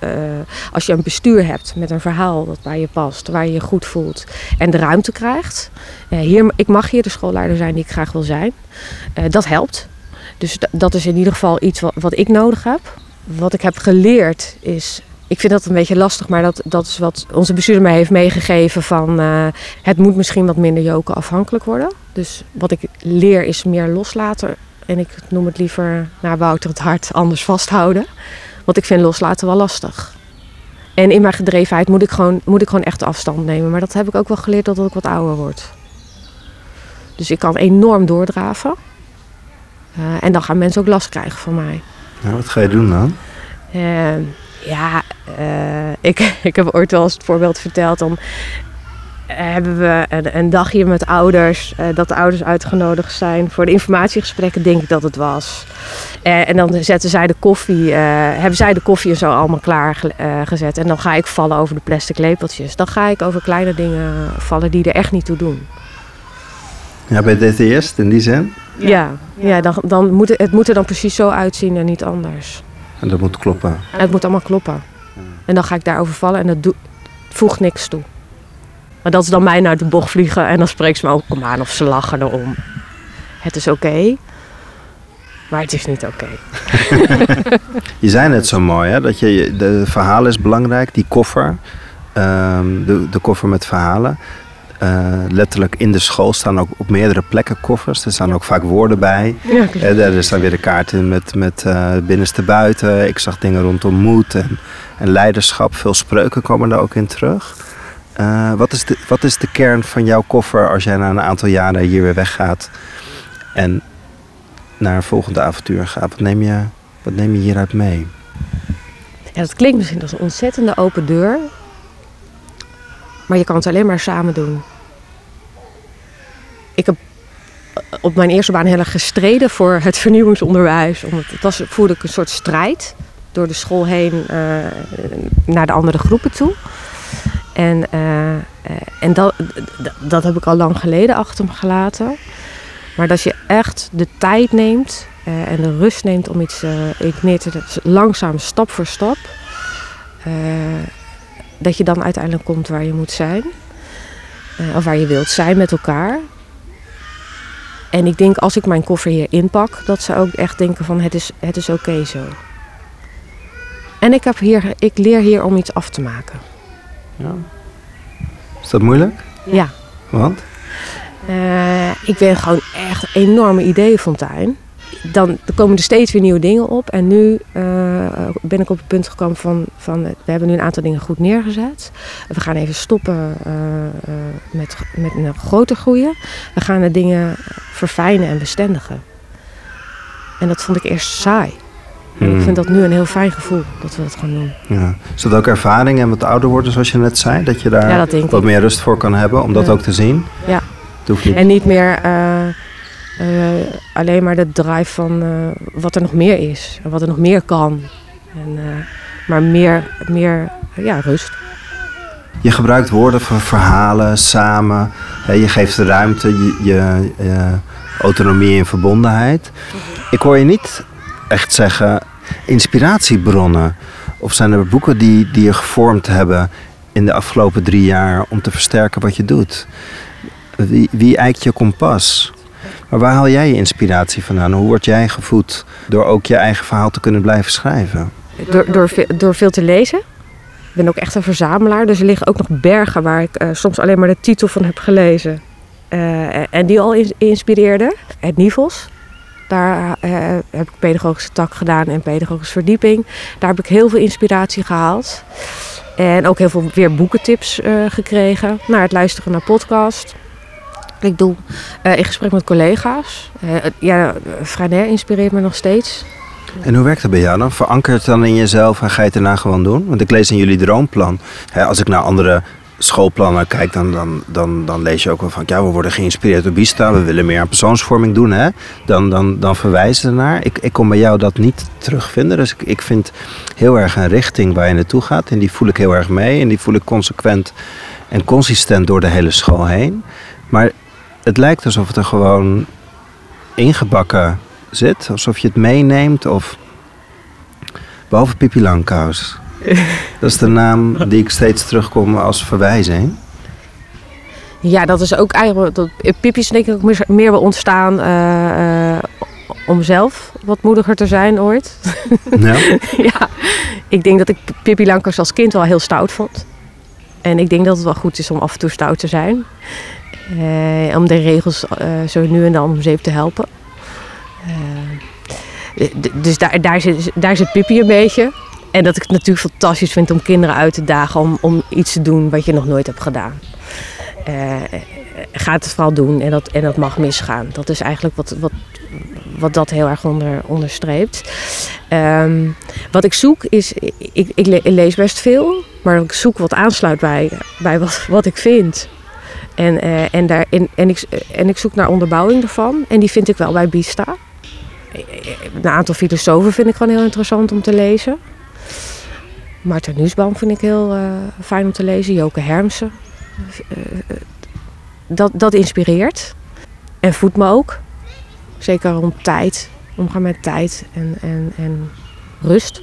uh, 0.00 0.72
als 0.72 0.86
je 0.86 0.92
een 0.92 1.02
bestuur 1.02 1.46
hebt 1.46 1.74
met 1.76 1.90
een 1.90 2.00
verhaal 2.00 2.44
dat 2.44 2.62
bij 2.62 2.80
je 2.80 2.88
past, 2.92 3.28
waar 3.28 3.46
je 3.46 3.52
je 3.52 3.60
goed 3.60 3.86
voelt 3.86 4.24
en 4.58 4.70
de 4.70 4.78
ruimte 4.78 5.12
krijgt. 5.12 5.70
hier, 6.08 6.52
ik 6.56 6.66
mag 6.66 6.90
hier 6.90 7.02
de 7.02 7.08
schoolleider 7.08 7.56
zijn 7.56 7.74
die 7.74 7.84
ik 7.84 7.90
graag 7.90 8.12
wil 8.12 8.22
zijn. 8.22 8.52
dat 9.30 9.46
helpt. 9.46 9.88
Dus 10.38 10.58
dat 10.70 10.94
is 10.94 11.06
in 11.06 11.16
ieder 11.16 11.32
geval 11.32 11.62
iets 11.62 11.80
wat, 11.80 12.18
ik 12.18 12.28
nodig 12.28 12.64
heb. 12.64 12.80
Wat 13.24 13.52
ik 13.52 13.62
heb 13.62 13.76
geleerd 13.76 14.56
is 14.60 15.02
ik 15.28 15.40
vind 15.40 15.52
dat 15.52 15.64
een 15.64 15.74
beetje 15.74 15.96
lastig, 15.96 16.28
maar 16.28 16.42
dat, 16.42 16.60
dat 16.64 16.86
is 16.86 16.98
wat 16.98 17.26
onze 17.32 17.52
bestuurder 17.52 17.82
mij 17.82 17.94
heeft 17.94 18.10
meegegeven 18.10 18.82
van 18.82 19.20
uh, 19.20 19.46
het 19.82 19.96
moet 19.96 20.16
misschien 20.16 20.46
wat 20.46 20.56
minder 20.56 20.82
joken 20.82 21.14
afhankelijk 21.14 21.64
worden. 21.64 21.92
Dus 22.12 22.44
wat 22.52 22.70
ik 22.70 22.80
leer 23.00 23.44
is 23.44 23.64
meer 23.64 23.88
loslaten 23.88 24.56
en 24.86 24.98
ik 24.98 25.08
noem 25.28 25.46
het 25.46 25.58
liever 25.58 26.08
naar 26.20 26.38
Wouter 26.38 26.70
het 26.70 26.78
hart 26.78 27.12
anders 27.12 27.44
vasthouden. 27.44 28.06
Want 28.64 28.76
ik 28.76 28.84
vind 28.84 29.00
loslaten 29.00 29.46
wel 29.46 29.56
lastig. 29.56 30.14
En 30.94 31.10
in 31.10 31.20
mijn 31.20 31.34
gedrevenheid 31.34 31.88
moet 31.88 32.02
ik 32.02 32.10
gewoon, 32.10 32.40
moet 32.44 32.62
ik 32.62 32.68
gewoon 32.68 32.84
echt 32.84 33.02
afstand 33.02 33.44
nemen. 33.44 33.70
Maar 33.70 33.80
dat 33.80 33.92
heb 33.92 34.08
ik 34.08 34.14
ook 34.14 34.28
wel 34.28 34.36
geleerd 34.36 34.64
dat 34.64 34.78
ik 34.78 34.92
wat 34.92 35.06
ouder 35.06 35.36
word. 35.36 35.70
Dus 37.16 37.30
ik 37.30 37.38
kan 37.38 37.56
enorm 37.56 38.06
doordraven. 38.06 38.74
Uh, 39.98 40.04
en 40.20 40.32
dan 40.32 40.42
gaan 40.42 40.58
mensen 40.58 40.80
ook 40.80 40.86
last 40.86 41.08
krijgen 41.08 41.38
van 41.38 41.54
mij. 41.54 41.80
Ja, 42.20 42.30
wat 42.30 42.48
ga 42.48 42.60
je 42.60 42.68
doen 42.68 42.90
dan? 42.90 43.16
Uh, 43.74 44.16
ja, 44.66 45.02
uh, 45.38 45.92
ik, 46.00 46.34
ik 46.42 46.56
heb 46.56 46.68
ooit 46.74 46.90
wel 46.90 47.02
eens 47.02 47.14
het 47.14 47.24
voorbeeld 47.24 47.58
verteld. 47.58 47.98
Dan 47.98 48.18
hebben 49.26 49.78
we 49.78 50.04
een, 50.08 50.38
een 50.38 50.50
dagje 50.50 50.84
met 50.84 51.06
ouders. 51.06 51.74
dat 51.94 52.08
de 52.08 52.14
ouders 52.14 52.44
uitgenodigd 52.44 53.12
zijn 53.12 53.50
voor 53.50 53.66
de 53.66 53.72
informatiegesprekken, 53.72 54.62
denk 54.62 54.82
ik 54.82 54.88
dat 54.88 55.02
het 55.02 55.16
was. 55.16 55.66
en 56.22 56.56
dan 56.56 56.72
zetten 56.84 57.10
zij 57.10 57.26
de 57.26 57.34
koffie, 57.38 57.92
hebben 57.92 58.56
zij 58.56 58.74
de 58.74 58.80
koffie 58.80 59.10
en 59.10 59.16
zo 59.16 59.30
allemaal 59.30 59.58
klaar 59.58 60.00
gezet. 60.44 60.78
En 60.78 60.86
dan 60.86 60.98
ga 60.98 61.14
ik 61.14 61.26
vallen 61.26 61.56
over 61.56 61.74
de 61.74 61.80
plastic 61.84 62.18
lepeltjes. 62.18 62.76
Dan 62.76 62.86
ga 62.86 63.08
ik 63.08 63.22
over 63.22 63.42
kleine 63.42 63.74
dingen 63.74 64.30
vallen 64.38 64.70
die 64.70 64.84
er 64.84 64.94
echt 64.94 65.12
niet 65.12 65.24
toe 65.24 65.36
doen. 65.36 65.66
Ja, 67.06 67.22
bij 67.22 67.54
eerst 67.58 67.98
in 67.98 68.08
die 68.08 68.20
zin? 68.20 68.52
Ja, 68.78 69.10
ja. 69.34 69.60
dan, 69.60 69.74
dan 69.84 70.12
moet 70.12 70.28
het, 70.28 70.38
het 70.38 70.52
moet 70.52 70.68
er 70.68 70.74
dan 70.74 70.84
precies 70.84 71.14
zo 71.14 71.28
uitzien 71.28 71.76
en 71.76 71.84
niet 71.84 72.04
anders. 72.04 72.62
En 73.00 73.08
dat 73.08 73.20
moet 73.20 73.36
kloppen? 73.36 73.78
het 73.90 74.10
moet 74.10 74.22
allemaal 74.22 74.40
kloppen. 74.40 74.82
En 75.44 75.54
dan 75.54 75.64
ga 75.64 75.74
ik 75.74 75.84
daarover 75.84 76.14
vallen 76.14 76.40
en 76.40 76.60
dat 76.60 76.74
voegt 77.28 77.60
niks 77.60 77.88
toe. 77.88 78.02
Maar 79.02 79.12
dat 79.12 79.22
is 79.22 79.28
dan 79.28 79.42
mij 79.42 79.60
naar 79.60 79.76
de 79.76 79.84
bocht 79.84 80.10
vliegen 80.10 80.46
en 80.46 80.58
dan 80.58 80.68
spreekt 80.68 80.98
ze 80.98 81.06
me 81.06 81.12
ook 81.12 81.22
om 81.28 81.44
aan 81.44 81.60
of 81.60 81.70
ze 81.70 81.84
lachen 81.84 82.22
erom. 82.22 82.54
Het 83.38 83.56
is 83.56 83.68
oké, 83.68 84.16
maar 85.50 85.60
het 85.60 85.72
is 85.72 85.86
niet 85.86 86.06
oké. 86.06 86.28
je 87.98 88.08
zei 88.08 88.28
net 88.28 88.46
zo 88.46 88.60
mooi, 88.60 88.90
hè, 88.90 89.00
dat 89.00 89.18
je, 89.18 89.54
de 89.56 89.82
verhaal 89.86 90.26
is 90.26 90.38
belangrijk, 90.38 90.94
die 90.94 91.04
koffer. 91.08 91.56
Um, 92.18 92.84
de, 92.84 93.08
de 93.10 93.18
koffer 93.18 93.48
met 93.48 93.66
verhalen. 93.66 94.18
Uh, 94.82 95.24
letterlijk 95.28 95.74
in 95.78 95.92
de 95.92 95.98
school 95.98 96.32
staan 96.32 96.60
ook 96.60 96.68
op 96.76 96.90
meerdere 96.90 97.22
plekken 97.22 97.60
koffers. 97.60 98.04
Er 98.04 98.12
staan 98.12 98.34
ook 98.34 98.44
vaak 98.44 98.62
woorden 98.62 98.98
bij. 98.98 99.36
Ja, 99.42 99.66
uh, 99.74 100.16
er 100.16 100.24
staan 100.24 100.40
weer 100.40 100.50
de 100.50 100.58
kaarten 100.58 101.08
met, 101.08 101.34
met 101.34 101.64
uh, 101.66 101.96
binnenste 102.02 102.42
buiten. 102.42 103.08
Ik 103.08 103.18
zag 103.18 103.38
dingen 103.38 103.62
rondom 103.62 103.94
moed 103.94 104.34
en, 104.34 104.58
en 104.98 105.08
leiderschap. 105.08 105.74
Veel 105.74 105.94
spreuken 105.94 106.42
komen 106.42 106.68
daar 106.68 106.78
ook 106.78 106.94
in 106.94 107.06
terug. 107.06 107.56
wat, 108.56 108.72
is 108.72 108.84
de, 108.84 108.96
wat 109.08 109.24
is 109.24 109.36
de 109.36 109.50
kern 109.52 109.82
van 109.82 110.04
jouw 110.04 110.24
koffer 110.26 110.70
als 110.70 110.84
jij 110.84 110.96
na 110.96 111.10
een 111.10 111.20
aantal 111.20 111.48
jaren 111.48 111.82
hier 111.82 112.02
weer 112.02 112.14
weggaat 112.14 112.70
en 113.54 113.80
naar 114.78 114.96
een 114.96 115.02
volgende 115.02 115.40
avontuur 115.40 115.86
gaat? 115.86 116.10
Wat 116.10 116.20
neem 116.20 116.42
je, 116.42 116.60
wat 117.02 117.14
neem 117.14 117.32
je 117.32 117.40
hieruit 117.40 117.72
mee? 117.72 118.06
Ja, 119.32 119.40
dat 119.42 119.54
klinkt 119.54 119.76
misschien 119.76 120.02
als 120.02 120.12
een 120.12 120.18
ontzettende 120.18 120.76
open 120.76 121.06
deur. 121.06 121.38
Maar 123.26 123.38
je 123.38 123.44
kan 123.44 123.56
het 123.56 123.66
alleen 123.66 123.86
maar 123.86 124.00
samen 124.00 124.34
doen. 124.34 124.62
Ik 126.74 126.86
heb 126.86 126.96
op 128.00 128.14
mijn 128.14 128.30
eerste 128.30 128.52
baan 128.52 128.66
heel 128.66 128.78
erg 128.78 128.90
gestreden 128.90 129.50
voor 129.50 129.80
het 129.82 129.98
vernieuwingsonderwijs. 129.98 131.04
Omdat 131.04 131.24
het 131.26 131.42
was, 131.42 131.62
voelde 131.66 131.92
ik 131.92 132.02
een 132.02 132.08
soort 132.08 132.30
strijd 132.30 132.94
door 133.32 133.46
de 133.46 133.52
school 133.54 133.86
heen 133.86 134.12
uh, 134.30 134.36
naar 135.44 135.66
de 135.66 135.72
andere 135.72 135.98
groepen 135.98 136.32
toe. 136.32 136.54
En, 137.52 137.84
uh, 137.94 138.30
en 139.00 139.12
dat, 139.12 139.34
dat 139.98 140.22
heb 140.22 140.36
ik 140.36 140.46
al 140.46 140.56
lang 140.56 140.78
geleden 140.78 141.16
achter 141.16 141.44
me 141.44 141.52
gelaten. 141.52 142.16
Maar 142.96 143.08
dat 143.08 143.22
je 143.22 143.34
echt 143.46 143.88
de 143.92 144.06
tijd 144.18 144.52
neemt 144.52 145.06
en 145.24 145.62
de 145.62 145.78
rust 145.78 146.04
neemt 146.04 146.28
om 146.28 146.40
iets, 146.40 146.64
iets 147.00 147.22
neer 147.22 147.38
te 147.38 147.50
zetten, 147.50 147.92
langzaam, 147.92 148.38
stap 148.38 148.70
voor 148.70 148.86
stap. 148.86 149.16
eh, 150.22 150.32
dat 151.58 151.76
je 151.76 151.84
dan 151.84 152.02
uiteindelijk 152.02 152.44
komt 152.44 152.68
waar 152.68 152.84
je 152.84 152.92
moet 152.92 153.10
zijn. 153.10 153.44
Eh, 154.58 154.76
of 154.76 154.84
waar 154.84 154.96
je 154.96 155.06
wilt 155.06 155.28
zijn 155.28 155.56
met 155.56 155.72
elkaar. 155.72 156.18
En 157.90 158.06
ik 158.06 158.18
denk 158.18 158.36
als 158.36 158.56
ik 158.56 158.66
mijn 158.66 158.84
koffer 158.84 159.10
hier 159.10 159.26
inpak, 159.30 159.82
dat 159.86 160.02
ze 160.02 160.16
ook 160.16 160.32
echt 160.32 160.58
denken 160.58 160.84
van 160.84 161.00
het 161.00 161.14
is, 161.14 161.30
het 161.38 161.56
is 161.56 161.68
oké 161.68 162.04
zo. 162.04 162.24
En 164.00 164.12
ik, 164.12 164.24
heb 164.24 164.38
hier, 164.38 164.72
ik 164.78 164.98
leer 164.98 165.20
hier 165.20 165.44
om 165.44 165.56
iets 165.56 165.74
af 165.74 165.90
te 165.90 166.00
maken. 166.00 166.38
Ja. 167.16 167.34
Is 168.62 168.70
dat 168.70 168.82
moeilijk? 168.82 169.20
Ja. 169.44 169.68
Want? 170.10 170.42
Eh, 171.26 171.90
ik 171.90 172.18
ben 172.18 172.36
gewoon 172.36 172.60
echt 172.90 173.02
een 173.02 173.22
enorme 173.22 173.62
ideeënfontein. 173.62 174.56
Dan 175.12 175.28
er 175.44 175.54
komen 175.54 175.76
er 175.76 175.82
steeds 175.82 176.12
weer 176.12 176.22
nieuwe 176.22 176.38
dingen 176.38 176.68
op. 176.68 176.88
En 176.90 177.06
nu 177.06 177.38
eh, 177.52 177.62
ben 178.42 178.60
ik 178.60 178.70
op 178.70 178.76
het 178.76 178.86
punt 178.86 179.08
gekomen 179.08 179.36
van, 179.36 179.64
van... 179.76 180.02
We 180.02 180.30
hebben 180.30 180.48
nu 180.48 180.54
een 180.54 180.60
aantal 180.60 180.82
dingen 180.82 181.00
goed 181.00 181.18
neergezet. 181.18 181.90
We 182.28 182.40
gaan 182.40 182.56
even 182.56 182.74
stoppen 182.74 183.34
eh, 183.44 183.52
eh, 183.86 184.14
met, 184.50 184.76
met 184.96 185.12
een 185.16 185.34
grote 185.34 185.74
groeien. 185.74 186.14
We 186.54 186.60
gaan 186.60 186.80
de 186.80 186.90
dingen 186.90 187.34
verfijnen 187.72 188.28
en 188.28 188.38
bestendigen. 188.38 189.02
En 190.40 190.48
dat 190.48 190.62
vond 190.62 190.76
ik 190.76 190.84
eerst 190.84 191.10
saai. 191.12 191.50
En 192.18 192.26
Hmm. 192.26 192.36
ik 192.36 192.42
vind 192.42 192.56
dat 192.56 192.68
nu 192.68 192.82
een 192.82 192.92
heel 192.92 193.06
fijn 193.06 193.32
gevoel 193.32 193.62
dat 193.82 193.96
we 193.96 194.02
dat 194.02 194.16
gaan 194.16 194.30
doen. 194.30 194.52
Ja. 194.78 194.94
Is 195.14 195.22
dat 195.22 195.34
ook 195.34 195.46
ervaring 195.46 195.98
en 196.00 196.08
wat 196.08 196.24
ouder 196.24 196.48
worden, 196.48 196.72
zoals 196.72 196.90
je 196.92 196.98
net 196.98 197.18
zei? 197.18 197.44
Dat 197.44 197.62
je 197.62 197.70
daar 197.70 197.88
Ja, 197.88 197.98
dat 197.98 198.10
denk 198.10 198.30
wat 198.30 198.40
ik. 198.40 198.46
meer 198.46 198.60
rust 198.60 198.80
voor 198.80 198.96
kan 198.96 199.14
hebben, 199.14 199.42
om 199.42 199.52
dat 199.52 199.68
ook 199.68 199.80
te 199.80 199.92
zien? 199.92 200.24
Ja. 200.46 200.60
Niet. 201.24 201.34
En 201.34 201.46
niet 201.46 201.64
meer 201.64 201.98
alleen 203.92 204.24
maar 204.24 204.36
de 204.36 204.52
drive 204.52 204.92
van 204.92 205.22
eh, 205.22 205.28
wat 205.72 205.94
er 205.94 206.02
nog 206.02 206.12
meer 206.12 206.50
is. 206.50 206.80
En 206.82 206.90
wat 206.90 207.02
er 207.02 207.08
nog 207.08 207.18
meer 207.18 207.42
kan. 207.42 207.82
En, 208.34 208.58
eh, 208.58 208.86
maar 209.28 209.42
meer, 209.42 209.90
meer 210.06 210.52
ja, 210.74 211.00
rust. 211.00 211.32
Je 212.40 212.50
gebruikt 212.50 212.90
woorden 212.90 213.20
van 213.20 213.40
verhalen, 213.40 214.18
samen. 214.18 214.92
Je 215.26 215.48
geeft 215.48 215.76
de 215.76 215.84
ruimte, 215.84 216.28
je, 216.28 216.60
je, 216.62 217.10
je 217.18 217.50
autonomie 218.00 218.58
en 218.58 218.66
verbondenheid. 218.66 219.50
Ik 220.10 220.20
hoor 220.20 220.38
je 220.38 220.44
niet 220.44 220.84
echt 221.28 221.52
zeggen 221.52 222.00
inspiratiebronnen. 222.44 223.76
Of 224.18 224.32
zijn 224.32 224.52
er 224.52 224.66
boeken 224.66 224.98
die, 224.98 225.30
die 225.30 225.44
je 225.44 225.52
gevormd 225.52 226.06
hebben 226.06 226.50
in 226.92 227.06
de 227.06 227.12
afgelopen 227.12 227.62
drie 227.62 227.84
jaar 227.84 228.24
om 228.28 228.40
te 228.40 228.50
versterken 228.50 229.00
wat 229.00 229.16
je 229.16 229.24
doet? 229.24 229.66
Wie, 230.56 230.88
wie 230.90 231.16
eikt 231.16 231.42
je 231.42 231.52
kompas? 231.52 232.32
Maar 232.88 233.00
waar 233.00 233.12
haal 233.12 233.28
jij 233.28 233.48
je 233.48 233.54
inspiratie 233.54 234.24
vandaan? 234.24 234.52
Hoe 234.52 234.66
word 234.66 234.84
jij 234.84 235.08
gevoed 235.08 235.64
door 235.88 236.04
ook 236.04 236.26
je 236.26 236.36
eigen 236.36 236.64
verhaal 236.64 236.90
te 236.90 237.00
kunnen 237.00 237.20
blijven 237.22 237.52
schrijven? 237.52 238.10
Door, 238.50 238.64
door, 238.72 238.90
door 239.16 239.34
veel 239.34 239.50
te 239.50 239.62
lezen. 239.62 239.98
Ik 239.98 240.82
ben 240.82 240.88
ook 240.88 240.96
echt 240.96 241.14
een 241.14 241.22
verzamelaar. 241.22 241.86
Dus 241.86 242.00
er 242.00 242.06
liggen 242.06 242.26
ook 242.26 242.36
nog 242.36 242.46
bergen 242.50 243.02
waar 243.02 243.22
ik 243.22 243.34
eh, 243.36 243.48
soms 243.52 243.78
alleen 243.78 243.98
maar 243.98 244.08
de 244.08 244.16
titel 244.20 244.48
van 244.48 244.64
heb 244.64 244.78
gelezen. 244.78 245.40
Eh, 245.88 246.54
en 246.54 246.66
die 246.66 246.80
al 246.80 246.94
in- 246.94 247.12
inspireerden. 247.18 247.94
Het 248.18 248.36
Nivels. 248.36 248.88
Daar 249.48 249.96
eh, 250.00 250.10
heb 250.50 250.68
ik 250.68 250.72
pedagogische 250.78 251.30
tak 251.32 251.54
gedaan 251.54 251.86
en 251.88 252.00
pedagogische 252.00 252.52
verdieping. 252.52 253.06
Daar 253.38 253.50
heb 253.50 253.58
ik 253.58 253.66
heel 253.66 253.88
veel 253.88 253.98
inspiratie 253.98 254.62
gehaald. 254.62 255.22
En 255.96 256.26
ook 256.26 256.38
heel 256.38 256.48
veel 256.48 256.70
weer 256.74 256.94
boekentips 256.94 257.60
gekregen. 257.88 258.58
Naar 258.66 258.82
het 258.82 258.92
luisteren 258.92 259.32
naar 259.32 259.42
podcast. 259.44 260.14
Ik 261.06 261.18
doe 261.18 261.34
eh, 261.82 261.96
in 261.96 262.04
gesprek 262.04 262.32
met 262.32 262.44
collega's. 262.44 263.30
Eh, 263.40 263.50
ja, 263.78 264.14
Franer 264.42 264.86
inspireert 264.86 265.32
me 265.32 265.40
nog 265.40 265.54
steeds. 265.54 266.04
En 266.60 266.74
hoe 266.74 266.84
werkt 266.84 267.02
dat 267.02 267.10
bij 267.10 267.20
jou 267.20 267.38
dan? 267.38 267.52
Veranker 267.52 267.92
het 267.92 268.04
dan 268.04 268.24
in 268.24 268.34
jezelf 268.34 268.82
en 268.82 268.90
ga 268.90 268.96
je 268.96 269.04
het 269.04 269.12
daarna 269.12 269.36
gewoon 269.36 269.62
doen? 269.62 269.86
Want 269.86 270.00
ik 270.00 270.10
lees 270.10 270.30
in 270.30 270.36
jullie 270.36 270.56
droomplan. 270.56 271.18
Hè, 271.50 271.64
als 271.64 271.80
ik 271.80 271.88
naar 271.88 272.00
andere 272.00 272.42
schoolplannen 272.78 273.46
kijk, 273.46 273.72
dan, 273.72 273.92
dan, 273.92 274.22
dan, 274.26 274.64
dan 274.64 274.82
lees 274.82 275.02
je 275.02 275.10
ook 275.10 275.20
wel 275.20 275.30
van... 275.30 275.42
ja, 275.46 275.64
we 275.64 275.70
worden 275.70 275.92
geïnspireerd 275.92 276.42
door 276.42 276.52
Bista, 276.52 276.92
we 276.92 277.02
willen 277.02 277.26
meer 277.26 277.40
aan 277.40 277.48
persoonsvorming 277.48 278.14
doen. 278.14 278.32
Hè? 278.32 278.48
Dan, 278.86 279.10
dan, 279.10 279.40
dan 279.40 279.56
verwijzen 279.56 280.02
ze 280.02 280.08
ernaar. 280.08 280.44
Ik, 280.44 280.58
ik 280.58 280.72
kon 280.72 280.88
bij 280.88 280.98
jou 280.98 281.18
dat 281.18 281.38
niet 281.38 281.64
terugvinden. 281.78 282.36
Dus 282.36 282.52
ik, 282.52 282.62
ik 282.62 282.82
vind 282.82 283.12
heel 283.56 283.78
erg 283.78 283.96
een 283.96 284.08
richting 284.08 284.54
waar 284.54 284.68
je 284.68 284.74
naartoe 284.74 285.00
gaat. 285.00 285.30
En 285.30 285.38
die 285.38 285.52
voel 285.52 285.68
ik 285.68 285.76
heel 285.76 285.94
erg 285.96 286.08
mee. 286.08 286.40
En 286.40 286.48
die 286.48 286.60
voel 286.60 286.74
ik 286.74 286.84
consequent 286.84 287.52
en 288.08 288.24
consistent 288.24 288.86
door 288.86 289.00
de 289.00 289.06
hele 289.06 289.30
school 289.30 289.66
heen. 289.66 290.02
Maar 290.48 290.70
het 291.26 291.36
lijkt 291.36 291.64
alsof 291.64 291.86
het 291.86 291.96
er 291.96 292.04
gewoon 292.04 292.66
ingebakken 293.54 294.38
zit. 294.70 295.08
Alsof 295.10 295.38
je 295.38 295.46
het 295.46 295.56
meeneemt 295.56 296.26
of... 296.26 296.56
Behalve 298.08 298.36
Pippi 298.36 298.60
Langkous. 298.60 299.36
Dat 300.20 300.30
is 300.30 300.38
de 300.38 300.46
naam 300.46 301.08
die 301.08 301.20
ik 301.20 301.30
steeds 301.30 301.66
terugkom 301.66 302.16
als 302.16 302.44
verwijzing. 302.44 303.14
Ja, 304.60 304.84
dat 304.84 305.00
is 305.00 305.14
ook 305.14 305.32
eigenlijk. 305.32 305.74
Dat, 305.74 305.88
Pippi 306.20 306.40
is 306.40 306.48
denk 306.48 306.66
ik 306.66 306.74
ook 306.74 306.82
meer, 306.82 307.04
meer 307.06 307.30
wel 307.30 307.40
ontstaan 307.40 308.00
eh, 308.00 308.96
eh, 308.96 309.02
om 309.66 309.82
zelf 309.82 310.32
wat 310.44 310.62
moediger 310.62 310.94
te 310.94 311.06
zijn 311.06 311.40
ooit. 311.40 311.78
Ja. 312.40 312.56
ja, 313.10 313.28
ik 313.88 314.02
denk 314.02 314.18
dat 314.18 314.28
ik 314.28 314.36
Pippi 314.62 314.86
Lankers 314.86 315.18
als 315.18 315.32
kind 315.32 315.52
wel 315.52 315.62
heel 315.62 315.78
stout 315.78 316.12
vond. 316.12 316.46
En 317.20 317.38
ik 317.38 317.48
denk 317.48 317.64
dat 317.64 317.76
het 317.76 317.84
wel 317.84 317.94
goed 317.94 318.18
is 318.18 318.30
om 318.30 318.38
af 318.38 318.52
en 318.52 318.58
toe 318.58 318.70
stout 318.70 318.98
te 318.98 319.06
zijn. 319.06 319.44
Eh, 320.30 320.96
om 320.96 321.06
de 321.06 321.16
regels 321.16 321.66
eh, 321.66 321.88
zo 322.08 322.26
nu 322.26 322.46
en 322.46 322.52
dan 322.52 322.70
om 322.70 322.82
zeep 322.82 323.00
te 323.00 323.10
helpen. 323.10 323.44
Eh, 325.76 325.86
dus 326.12 326.38
daar, 326.38 326.60
daar, 326.60 326.80
zit, 326.80 327.10
daar 327.14 327.36
zit 327.36 327.52
Pippi 327.52 327.80
een 327.80 327.86
beetje. 327.86 328.32
En 328.70 328.84
dat 328.84 328.96
ik 328.96 329.02
het 329.02 329.10
natuurlijk 329.10 329.48
fantastisch 329.50 329.92
vind 329.92 330.10
om 330.10 330.22
kinderen 330.22 330.56
uit 330.56 330.74
te 330.74 330.84
dagen 330.84 331.20
om, 331.20 331.38
om 331.40 331.62
iets 331.68 331.92
te 331.92 332.02
doen 332.02 332.30
wat 332.30 332.44
je 332.44 332.52
nog 332.52 332.66
nooit 332.66 332.86
hebt 332.86 333.00
gedaan. 333.00 333.40
Ga 335.32 335.52
het 335.52 335.68
vooral 335.68 335.94
doen 335.94 336.20
en 336.20 336.30
dat, 336.30 336.48
en 336.48 336.62
dat 336.62 336.76
mag 336.76 336.98
misgaan. 336.98 337.48
Dat 337.52 337.68
is 337.68 337.80
eigenlijk 337.80 338.16
wat, 338.16 338.34
wat, 338.38 338.52
wat 339.38 339.54
dat 339.54 339.70
heel 339.70 339.88
erg 339.88 340.04
onder, 340.04 340.40
onderstreept. 340.46 341.32
Ehm, 341.88 342.48
wat 342.90 343.04
ik 343.04 343.12
zoek 343.12 343.44
is, 343.44 343.72
ik, 344.12 344.30
ik 344.34 344.62
lees 344.62 344.94
best 344.94 345.18
veel, 345.18 345.64
maar 345.82 346.02
ik 346.02 346.12
zoek 346.12 346.38
wat 346.38 346.54
aansluit 346.54 347.00
bij, 347.00 347.30
bij 347.58 347.78
wat, 347.78 348.06
wat 348.08 348.26
ik 348.26 348.36
vind. 348.36 348.88
En, 349.56 349.80
eh, 349.80 350.14
en, 350.14 350.26
daar, 350.26 350.46
en, 350.50 350.68
en, 350.74 350.88
ik, 350.88 351.02
en 351.32 351.48
ik 351.48 351.58
zoek 351.58 351.74
naar 351.74 351.88
onderbouwing 351.88 352.42
ervan. 352.42 352.84
En 352.88 353.00
die 353.00 353.10
vind 353.10 353.28
ik 353.28 353.36
wel 353.36 353.52
bij 353.52 353.68
Bista. 353.68 354.16
Een 355.54 355.68
aantal 355.68 355.94
filosofen 355.94 356.52
vind 356.52 356.68
ik 356.68 356.74
gewoon 356.74 356.94
heel 356.94 357.04
interessant 357.04 357.52
om 357.52 357.62
te 357.62 357.72
lezen. 357.74 358.18
Maarten 359.62 359.94
Nuusbaum 359.96 360.36
vind 360.36 360.50
ik 360.50 360.60
heel 360.60 360.94
eh, 360.94 361.10
fijn 361.42 361.64
om 361.64 361.72
te 361.72 361.84
lezen. 361.84 362.14
Joke 362.14 362.40
Hermsen. 362.40 362.90
Eh, 363.68 364.16
dat, 365.06 365.30
dat 365.34 365.54
inspireert. 365.54 366.34
En 367.00 367.14
voedt 367.14 367.36
me 367.36 367.48
ook. 367.48 367.78
Zeker 368.58 368.98
om 368.98 369.14
tijd. 369.22 369.70
Omgaan 369.96 370.22
met 370.22 370.42
tijd 370.42 370.84
en, 370.92 371.16
en, 371.20 371.52
en 371.56 371.90
rust. 372.40 372.82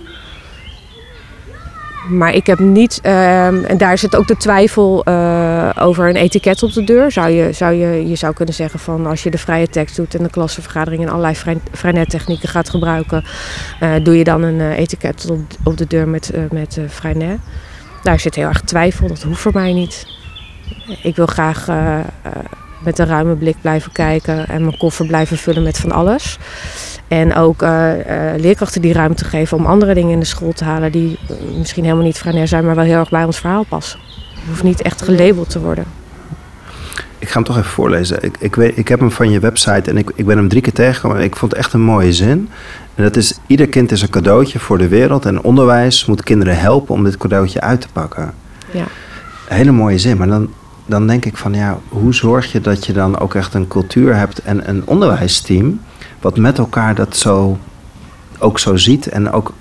Maar 2.10 2.34
ik 2.34 2.48
heb 2.48 2.60
niet, 2.60 3.00
ehm, 3.02 3.63
en 3.63 3.78
daar 3.78 3.98
zit 3.98 4.16
ook 4.16 4.28
de 4.28 4.38
twijfel 4.38 5.04
eh, 5.04 5.70
over 5.80 6.10
een 6.10 6.16
etiket 6.16 6.63
op 6.63 6.74
de 6.74 6.84
deur. 6.84 7.12
Zou 7.12 7.30
je, 7.30 7.52
zou 7.52 7.74
je, 7.74 8.08
je 8.08 8.16
zou 8.16 8.34
kunnen 8.34 8.56
zeggen 8.56 8.80
van 8.80 9.06
als 9.06 9.24
je 9.24 9.32
de 9.32 9.38
vrije 9.38 9.68
tekst 9.68 9.96
doet 9.96 10.16
en 10.16 10.24
de 10.24 10.30
klassenvergadering 10.30 11.04
en 11.04 11.10
allerlei 11.10 11.58
vrijnettechnieken 11.72 12.50
gaat 12.50 12.70
gebruiken, 12.70 13.24
eh, 13.80 13.94
doe 14.04 14.18
je 14.18 14.24
dan 14.24 14.42
een 14.42 14.60
eh, 14.60 14.78
etiket 14.78 15.30
op, 15.30 15.39
op 15.63 15.78
de 15.78 15.88
deur 15.88 16.08
met, 16.08 16.32
met 16.52 16.80
vrijnet. 16.88 17.39
Daar 18.04 18.20
zit 18.20 18.36
heel 18.36 18.48
erg 18.48 18.62
twijfel, 18.62 19.08
dat 19.08 19.22
hoeft 19.22 19.42
voor 19.42 19.54
mij 19.54 19.74
niet. 19.74 20.06
Ik 21.04 21.16
wil 21.16 21.26
graag 21.26 21.68
met 22.80 23.00
een 23.00 23.06
ruime 23.06 23.36
blik 23.36 23.56
blijven 23.62 23.92
kijken 23.92 24.48
en 24.48 24.66
mijn 24.66 24.78
koffer 24.78 25.06
blijven 25.06 25.38
vullen 25.38 25.63
met 25.63 25.78
van 25.78 25.92
alles. 25.92 26.38
En 27.13 27.36
ook 27.36 27.62
eh, 27.62 28.32
eh, 28.34 28.39
leerkrachten 28.39 28.82
die 28.82 28.93
ruimte 28.93 29.26
geven 29.26 29.58
om 29.58 29.65
andere 29.65 29.93
dingen 29.93 30.12
in 30.12 30.19
de 30.19 30.26
school 30.26 30.54
te 30.54 30.63
halen 30.63 30.91
die 30.91 31.17
eh, 31.30 31.36
misschien 31.58 31.84
helemaal 31.84 32.06
niet 32.06 32.17
franer 32.17 32.47
zijn, 32.47 32.65
maar 32.65 32.76
wel 32.76 32.84
heel 32.84 32.99
erg 32.99 33.10
bij 33.10 33.23
ons 33.23 33.39
verhaal 33.39 33.63
passen. 33.63 33.99
Het 34.34 34.47
hoeft 34.47 34.63
niet 34.63 34.82
echt 34.82 35.02
gelabeld 35.02 35.49
te 35.49 35.60
worden. 35.60 35.86
Ik 37.19 37.28
ga 37.28 37.34
hem 37.34 37.43
toch 37.43 37.58
even 37.58 37.69
voorlezen. 37.69 38.23
Ik, 38.23 38.36
ik, 38.39 38.56
weet, 38.56 38.78
ik 38.78 38.88
heb 38.88 38.99
hem 38.99 39.12
van 39.12 39.30
je 39.30 39.39
website 39.39 39.89
en 39.89 39.97
ik, 39.97 40.12
ik 40.15 40.26
ben 40.26 40.38
hem 40.38 40.47
drie 40.47 40.62
keer 40.62 40.73
tegengekomen. 40.73 41.17
En 41.17 41.23
ik 41.23 41.36
vond 41.36 41.52
het 41.52 41.60
echt 41.60 41.73
een 41.73 41.82
mooie 41.82 42.13
zin. 42.13 42.49
En 42.95 43.04
dat 43.04 43.15
is, 43.15 43.39
ieder 43.47 43.67
kind 43.67 43.91
is 43.91 44.02
een 44.02 44.10
cadeautje 44.10 44.60
voor 44.60 44.78
de 44.78 44.88
wereld. 44.88 45.26
En 45.26 45.41
onderwijs 45.41 46.06
moet 46.06 46.23
kinderen 46.23 46.58
helpen 46.58 46.95
om 46.95 47.04
dit 47.04 47.17
cadeautje 47.17 47.62
uit 47.62 47.82
te 47.82 47.88
pakken. 47.93 48.34
Ja. 48.71 48.86
Een 49.47 49.56
hele 49.56 49.71
mooie 49.71 49.97
zin. 49.97 50.17
Maar 50.17 50.28
dan, 50.28 50.49
dan 50.86 51.08
denk 51.08 51.26
ik 51.26 51.38
van, 51.38 51.54
ja, 51.54 51.80
hoe 51.89 52.13
zorg 52.13 52.52
je 52.52 52.62
dat 52.62 52.86
je 52.86 52.93
dan 52.93 53.19
ook 53.19 53.36
echt 53.36 53.54
een 53.54 53.67
cultuur 53.67 54.15
hebt 54.15 54.41
en 54.41 54.69
een 54.69 54.82
onderwijsteam... 54.86 55.80
wat 56.24 56.38
met 56.38 56.58
elkaar 56.58 56.96
dat 56.96 57.16
zo, 57.16 57.58
ook 58.40 58.60
zo 58.60 58.76
ziet 58.78 59.08
en 59.08 59.32
ook 59.32 59.54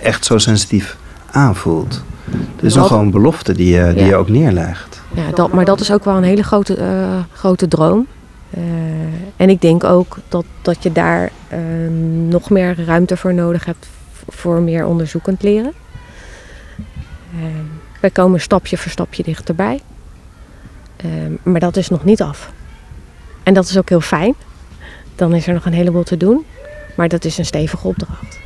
echt 0.00 0.24
zo 0.24 0.38
sensitief 0.38 0.96
aanvoelt. 1.30 2.02
Het 2.30 2.62
is 2.62 2.72
Wat- 2.72 2.74
nog 2.74 2.86
gewoon 2.86 3.04
een 3.04 3.10
belofte 3.10 3.52
die 3.52 3.74
je, 3.74 3.92
die 3.94 4.02
Ja. 4.02 4.08
je 4.08 4.16
ook 4.16 4.28
neerlegt. 4.28 5.02
Ja, 5.14 5.30
dat, 5.34 5.52
maar 5.52 5.64
dat 5.64 5.80
is 5.80 5.92
ook 5.92 6.04
wel 6.04 6.16
een 6.16 6.22
hele 6.22 6.42
grote, 6.42 6.74
eh, 6.74 7.18
grote 7.32 7.68
droom. 7.68 8.06
Eh, 8.50 8.62
en 9.36 9.48
ik 9.48 9.60
denk 9.60 9.84
ook 9.84 10.16
dat, 10.28 10.44
dat 10.62 10.82
je 10.82 10.92
daar 10.92 11.30
eh, 11.48 11.58
nog 12.28 12.50
meer 12.50 12.84
ruimte 12.84 13.16
voor 13.16 13.34
nodig 13.34 13.64
hebt 13.64 13.86
voor 14.28 14.60
meer 14.60 14.86
onderzoekend 14.86 15.42
leren. 15.42 15.72
Wij 18.00 18.10
komen 18.10 18.40
stapje 18.40 18.76
voor 18.76 18.90
stapje 18.90 19.22
dichterbij. 19.22 19.80
Maar 21.42 21.60
dat 21.60 21.76
is 21.76 21.88
nog 21.88 22.04
niet 22.04 22.22
af. 22.22 22.50
En 23.42 23.54
dat 23.54 23.64
is 23.68 23.78
ook 23.78 23.88
heel 23.88 24.00
fijn. 24.00 24.34
Dan 25.14 25.34
is 25.34 25.46
er 25.46 25.54
nog 25.54 25.66
een 25.66 25.72
heleboel 25.72 26.02
te 26.02 26.16
doen. 26.16 26.44
Maar 26.96 27.08
dat 27.08 27.24
is 27.24 27.38
een 27.38 27.44
stevige 27.44 27.86
opdracht. 27.86 28.40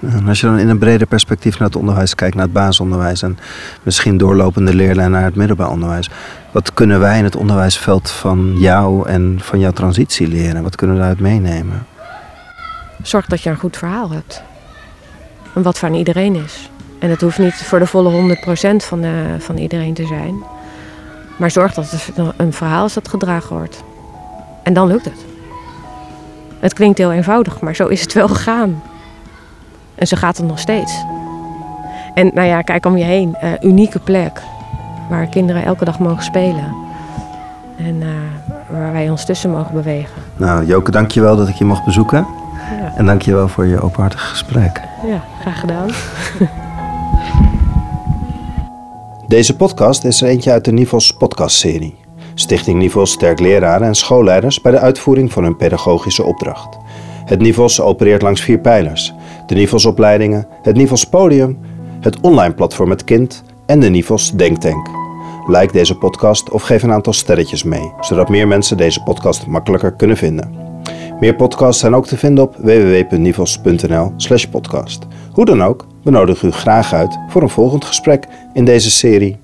En 0.00 0.28
als 0.28 0.40
je 0.40 0.46
dan 0.46 0.58
in 0.58 0.68
een 0.68 0.78
breder 0.78 1.06
perspectief 1.06 1.58
naar 1.58 1.68
het 1.68 1.76
onderwijs 1.76 2.14
kijkt, 2.14 2.34
naar 2.34 2.44
het 2.44 2.52
basisonderwijs 2.52 3.22
en 3.22 3.38
misschien 3.82 4.16
doorlopende 4.16 4.74
leerlijn 4.74 5.10
naar 5.10 5.24
het 5.24 5.34
middelbaar 5.34 5.70
onderwijs. 5.70 6.10
Wat 6.50 6.74
kunnen 6.74 7.00
wij 7.00 7.18
in 7.18 7.24
het 7.24 7.36
onderwijsveld 7.36 8.10
van 8.10 8.58
jou 8.58 9.08
en 9.08 9.38
van 9.40 9.58
jouw 9.58 9.70
transitie 9.70 10.28
leren? 10.28 10.62
Wat 10.62 10.76
kunnen 10.76 10.96
we 10.96 11.02
daaruit 11.02 11.22
meenemen? 11.22 11.86
Zorg 13.02 13.26
dat 13.26 13.42
je 13.42 13.50
een 13.50 13.56
goed 13.56 13.76
verhaal 13.76 14.10
hebt. 14.10 14.42
En 15.54 15.62
wat 15.62 15.78
van 15.78 15.94
iedereen 15.94 16.34
is. 16.34 16.70
En 16.98 17.10
het 17.10 17.20
hoeft 17.20 17.38
niet 17.38 17.54
voor 17.54 17.78
de 17.78 17.86
volle 17.86 18.10
100% 18.10 18.84
van, 18.84 19.04
uh, 19.04 19.10
van 19.38 19.56
iedereen 19.56 19.94
te 19.94 20.06
zijn. 20.06 20.34
Maar 21.36 21.50
zorg 21.50 21.74
dat 21.74 21.90
het 21.90 22.12
een 22.36 22.52
verhaal 22.52 22.84
is 22.84 22.92
dat 22.92 23.08
gedragen 23.08 23.56
wordt. 23.56 23.84
En 24.64 24.72
dan 24.72 24.86
lukt 24.86 25.04
het. 25.04 25.24
Het 26.60 26.72
klinkt 26.72 26.98
heel 26.98 27.12
eenvoudig, 27.12 27.60
maar 27.60 27.74
zo 27.74 27.86
is 27.86 28.00
het 28.00 28.12
wel 28.12 28.28
gegaan. 28.28 28.82
En 29.94 30.06
zo 30.06 30.16
gaat 30.16 30.36
het 30.36 30.46
nog 30.46 30.58
steeds. 30.58 31.04
En 32.14 32.30
nou 32.34 32.48
ja, 32.48 32.62
kijk 32.62 32.86
om 32.86 32.96
je 32.96 33.04
heen. 33.04 33.36
Uh, 33.42 33.50
unieke 33.60 33.98
plek. 33.98 34.42
Waar 35.08 35.26
kinderen 35.26 35.64
elke 35.64 35.84
dag 35.84 35.98
mogen 35.98 36.24
spelen. 36.24 36.74
En 37.76 37.94
uh, 37.94 38.08
waar 38.70 38.92
wij 38.92 39.10
ons 39.10 39.24
tussen 39.24 39.50
mogen 39.50 39.74
bewegen. 39.74 40.22
Nou, 40.36 40.66
Joke, 40.66 40.90
dankjewel 40.90 41.36
dat 41.36 41.48
ik 41.48 41.54
je 41.54 41.64
mocht 41.64 41.84
bezoeken. 41.84 42.26
Ja. 42.80 42.92
En 42.96 43.06
dankjewel 43.06 43.48
voor 43.48 43.66
je 43.66 43.80
openhartige 43.80 44.26
gesprek. 44.26 44.80
Ja, 45.06 45.24
graag 45.40 45.60
gedaan. 45.60 45.88
Deze 49.26 49.56
podcast 49.56 50.04
is 50.04 50.22
er 50.22 50.28
eentje 50.28 50.50
uit 50.50 50.64
de 50.64 50.72
Nivels 50.72 51.10
podcastserie. 51.10 52.03
Stichting 52.34 52.78
Nivels 52.78 53.10
sterk 53.10 53.40
leraren 53.40 53.86
en 53.86 53.94
schoolleiders 53.94 54.60
bij 54.60 54.72
de 54.72 54.78
uitvoering 54.78 55.32
van 55.32 55.42
hun 55.42 55.56
pedagogische 55.56 56.24
opdracht. 56.24 56.78
Het 57.24 57.40
Nivels 57.40 57.80
opereert 57.80 58.22
langs 58.22 58.40
vier 58.40 58.58
pijlers. 58.58 59.14
De 59.46 59.54
Nivels 59.54 59.84
opleidingen, 59.84 60.46
het 60.62 60.76
Nivels 60.76 61.04
podium, 61.04 61.58
het 62.00 62.20
online 62.20 62.54
platform 62.54 62.90
Het 62.90 63.04
Kind 63.04 63.42
en 63.66 63.80
de 63.80 63.88
Nivels 63.88 64.30
Denktank. 64.30 64.88
Like 65.46 65.72
deze 65.72 65.98
podcast 65.98 66.50
of 66.50 66.62
geef 66.62 66.82
een 66.82 66.92
aantal 66.92 67.12
sterretjes 67.12 67.62
mee, 67.62 67.92
zodat 68.00 68.28
meer 68.28 68.48
mensen 68.48 68.76
deze 68.76 69.02
podcast 69.02 69.46
makkelijker 69.46 69.92
kunnen 69.92 70.16
vinden. 70.16 70.54
Meer 71.20 71.34
podcasts 71.34 71.80
zijn 71.80 71.94
ook 71.94 72.06
te 72.06 72.16
vinden 72.16 72.44
op 72.44 72.56
www.nivels.nl/podcast. 72.56 75.06
Hoe 75.32 75.44
dan 75.44 75.62
ook, 75.62 75.86
we 76.02 76.10
nodigen 76.10 76.48
u 76.48 76.52
graag 76.52 76.92
uit 76.92 77.18
voor 77.28 77.42
een 77.42 77.48
volgend 77.48 77.84
gesprek 77.84 78.26
in 78.52 78.64
deze 78.64 78.90
serie 78.90 79.38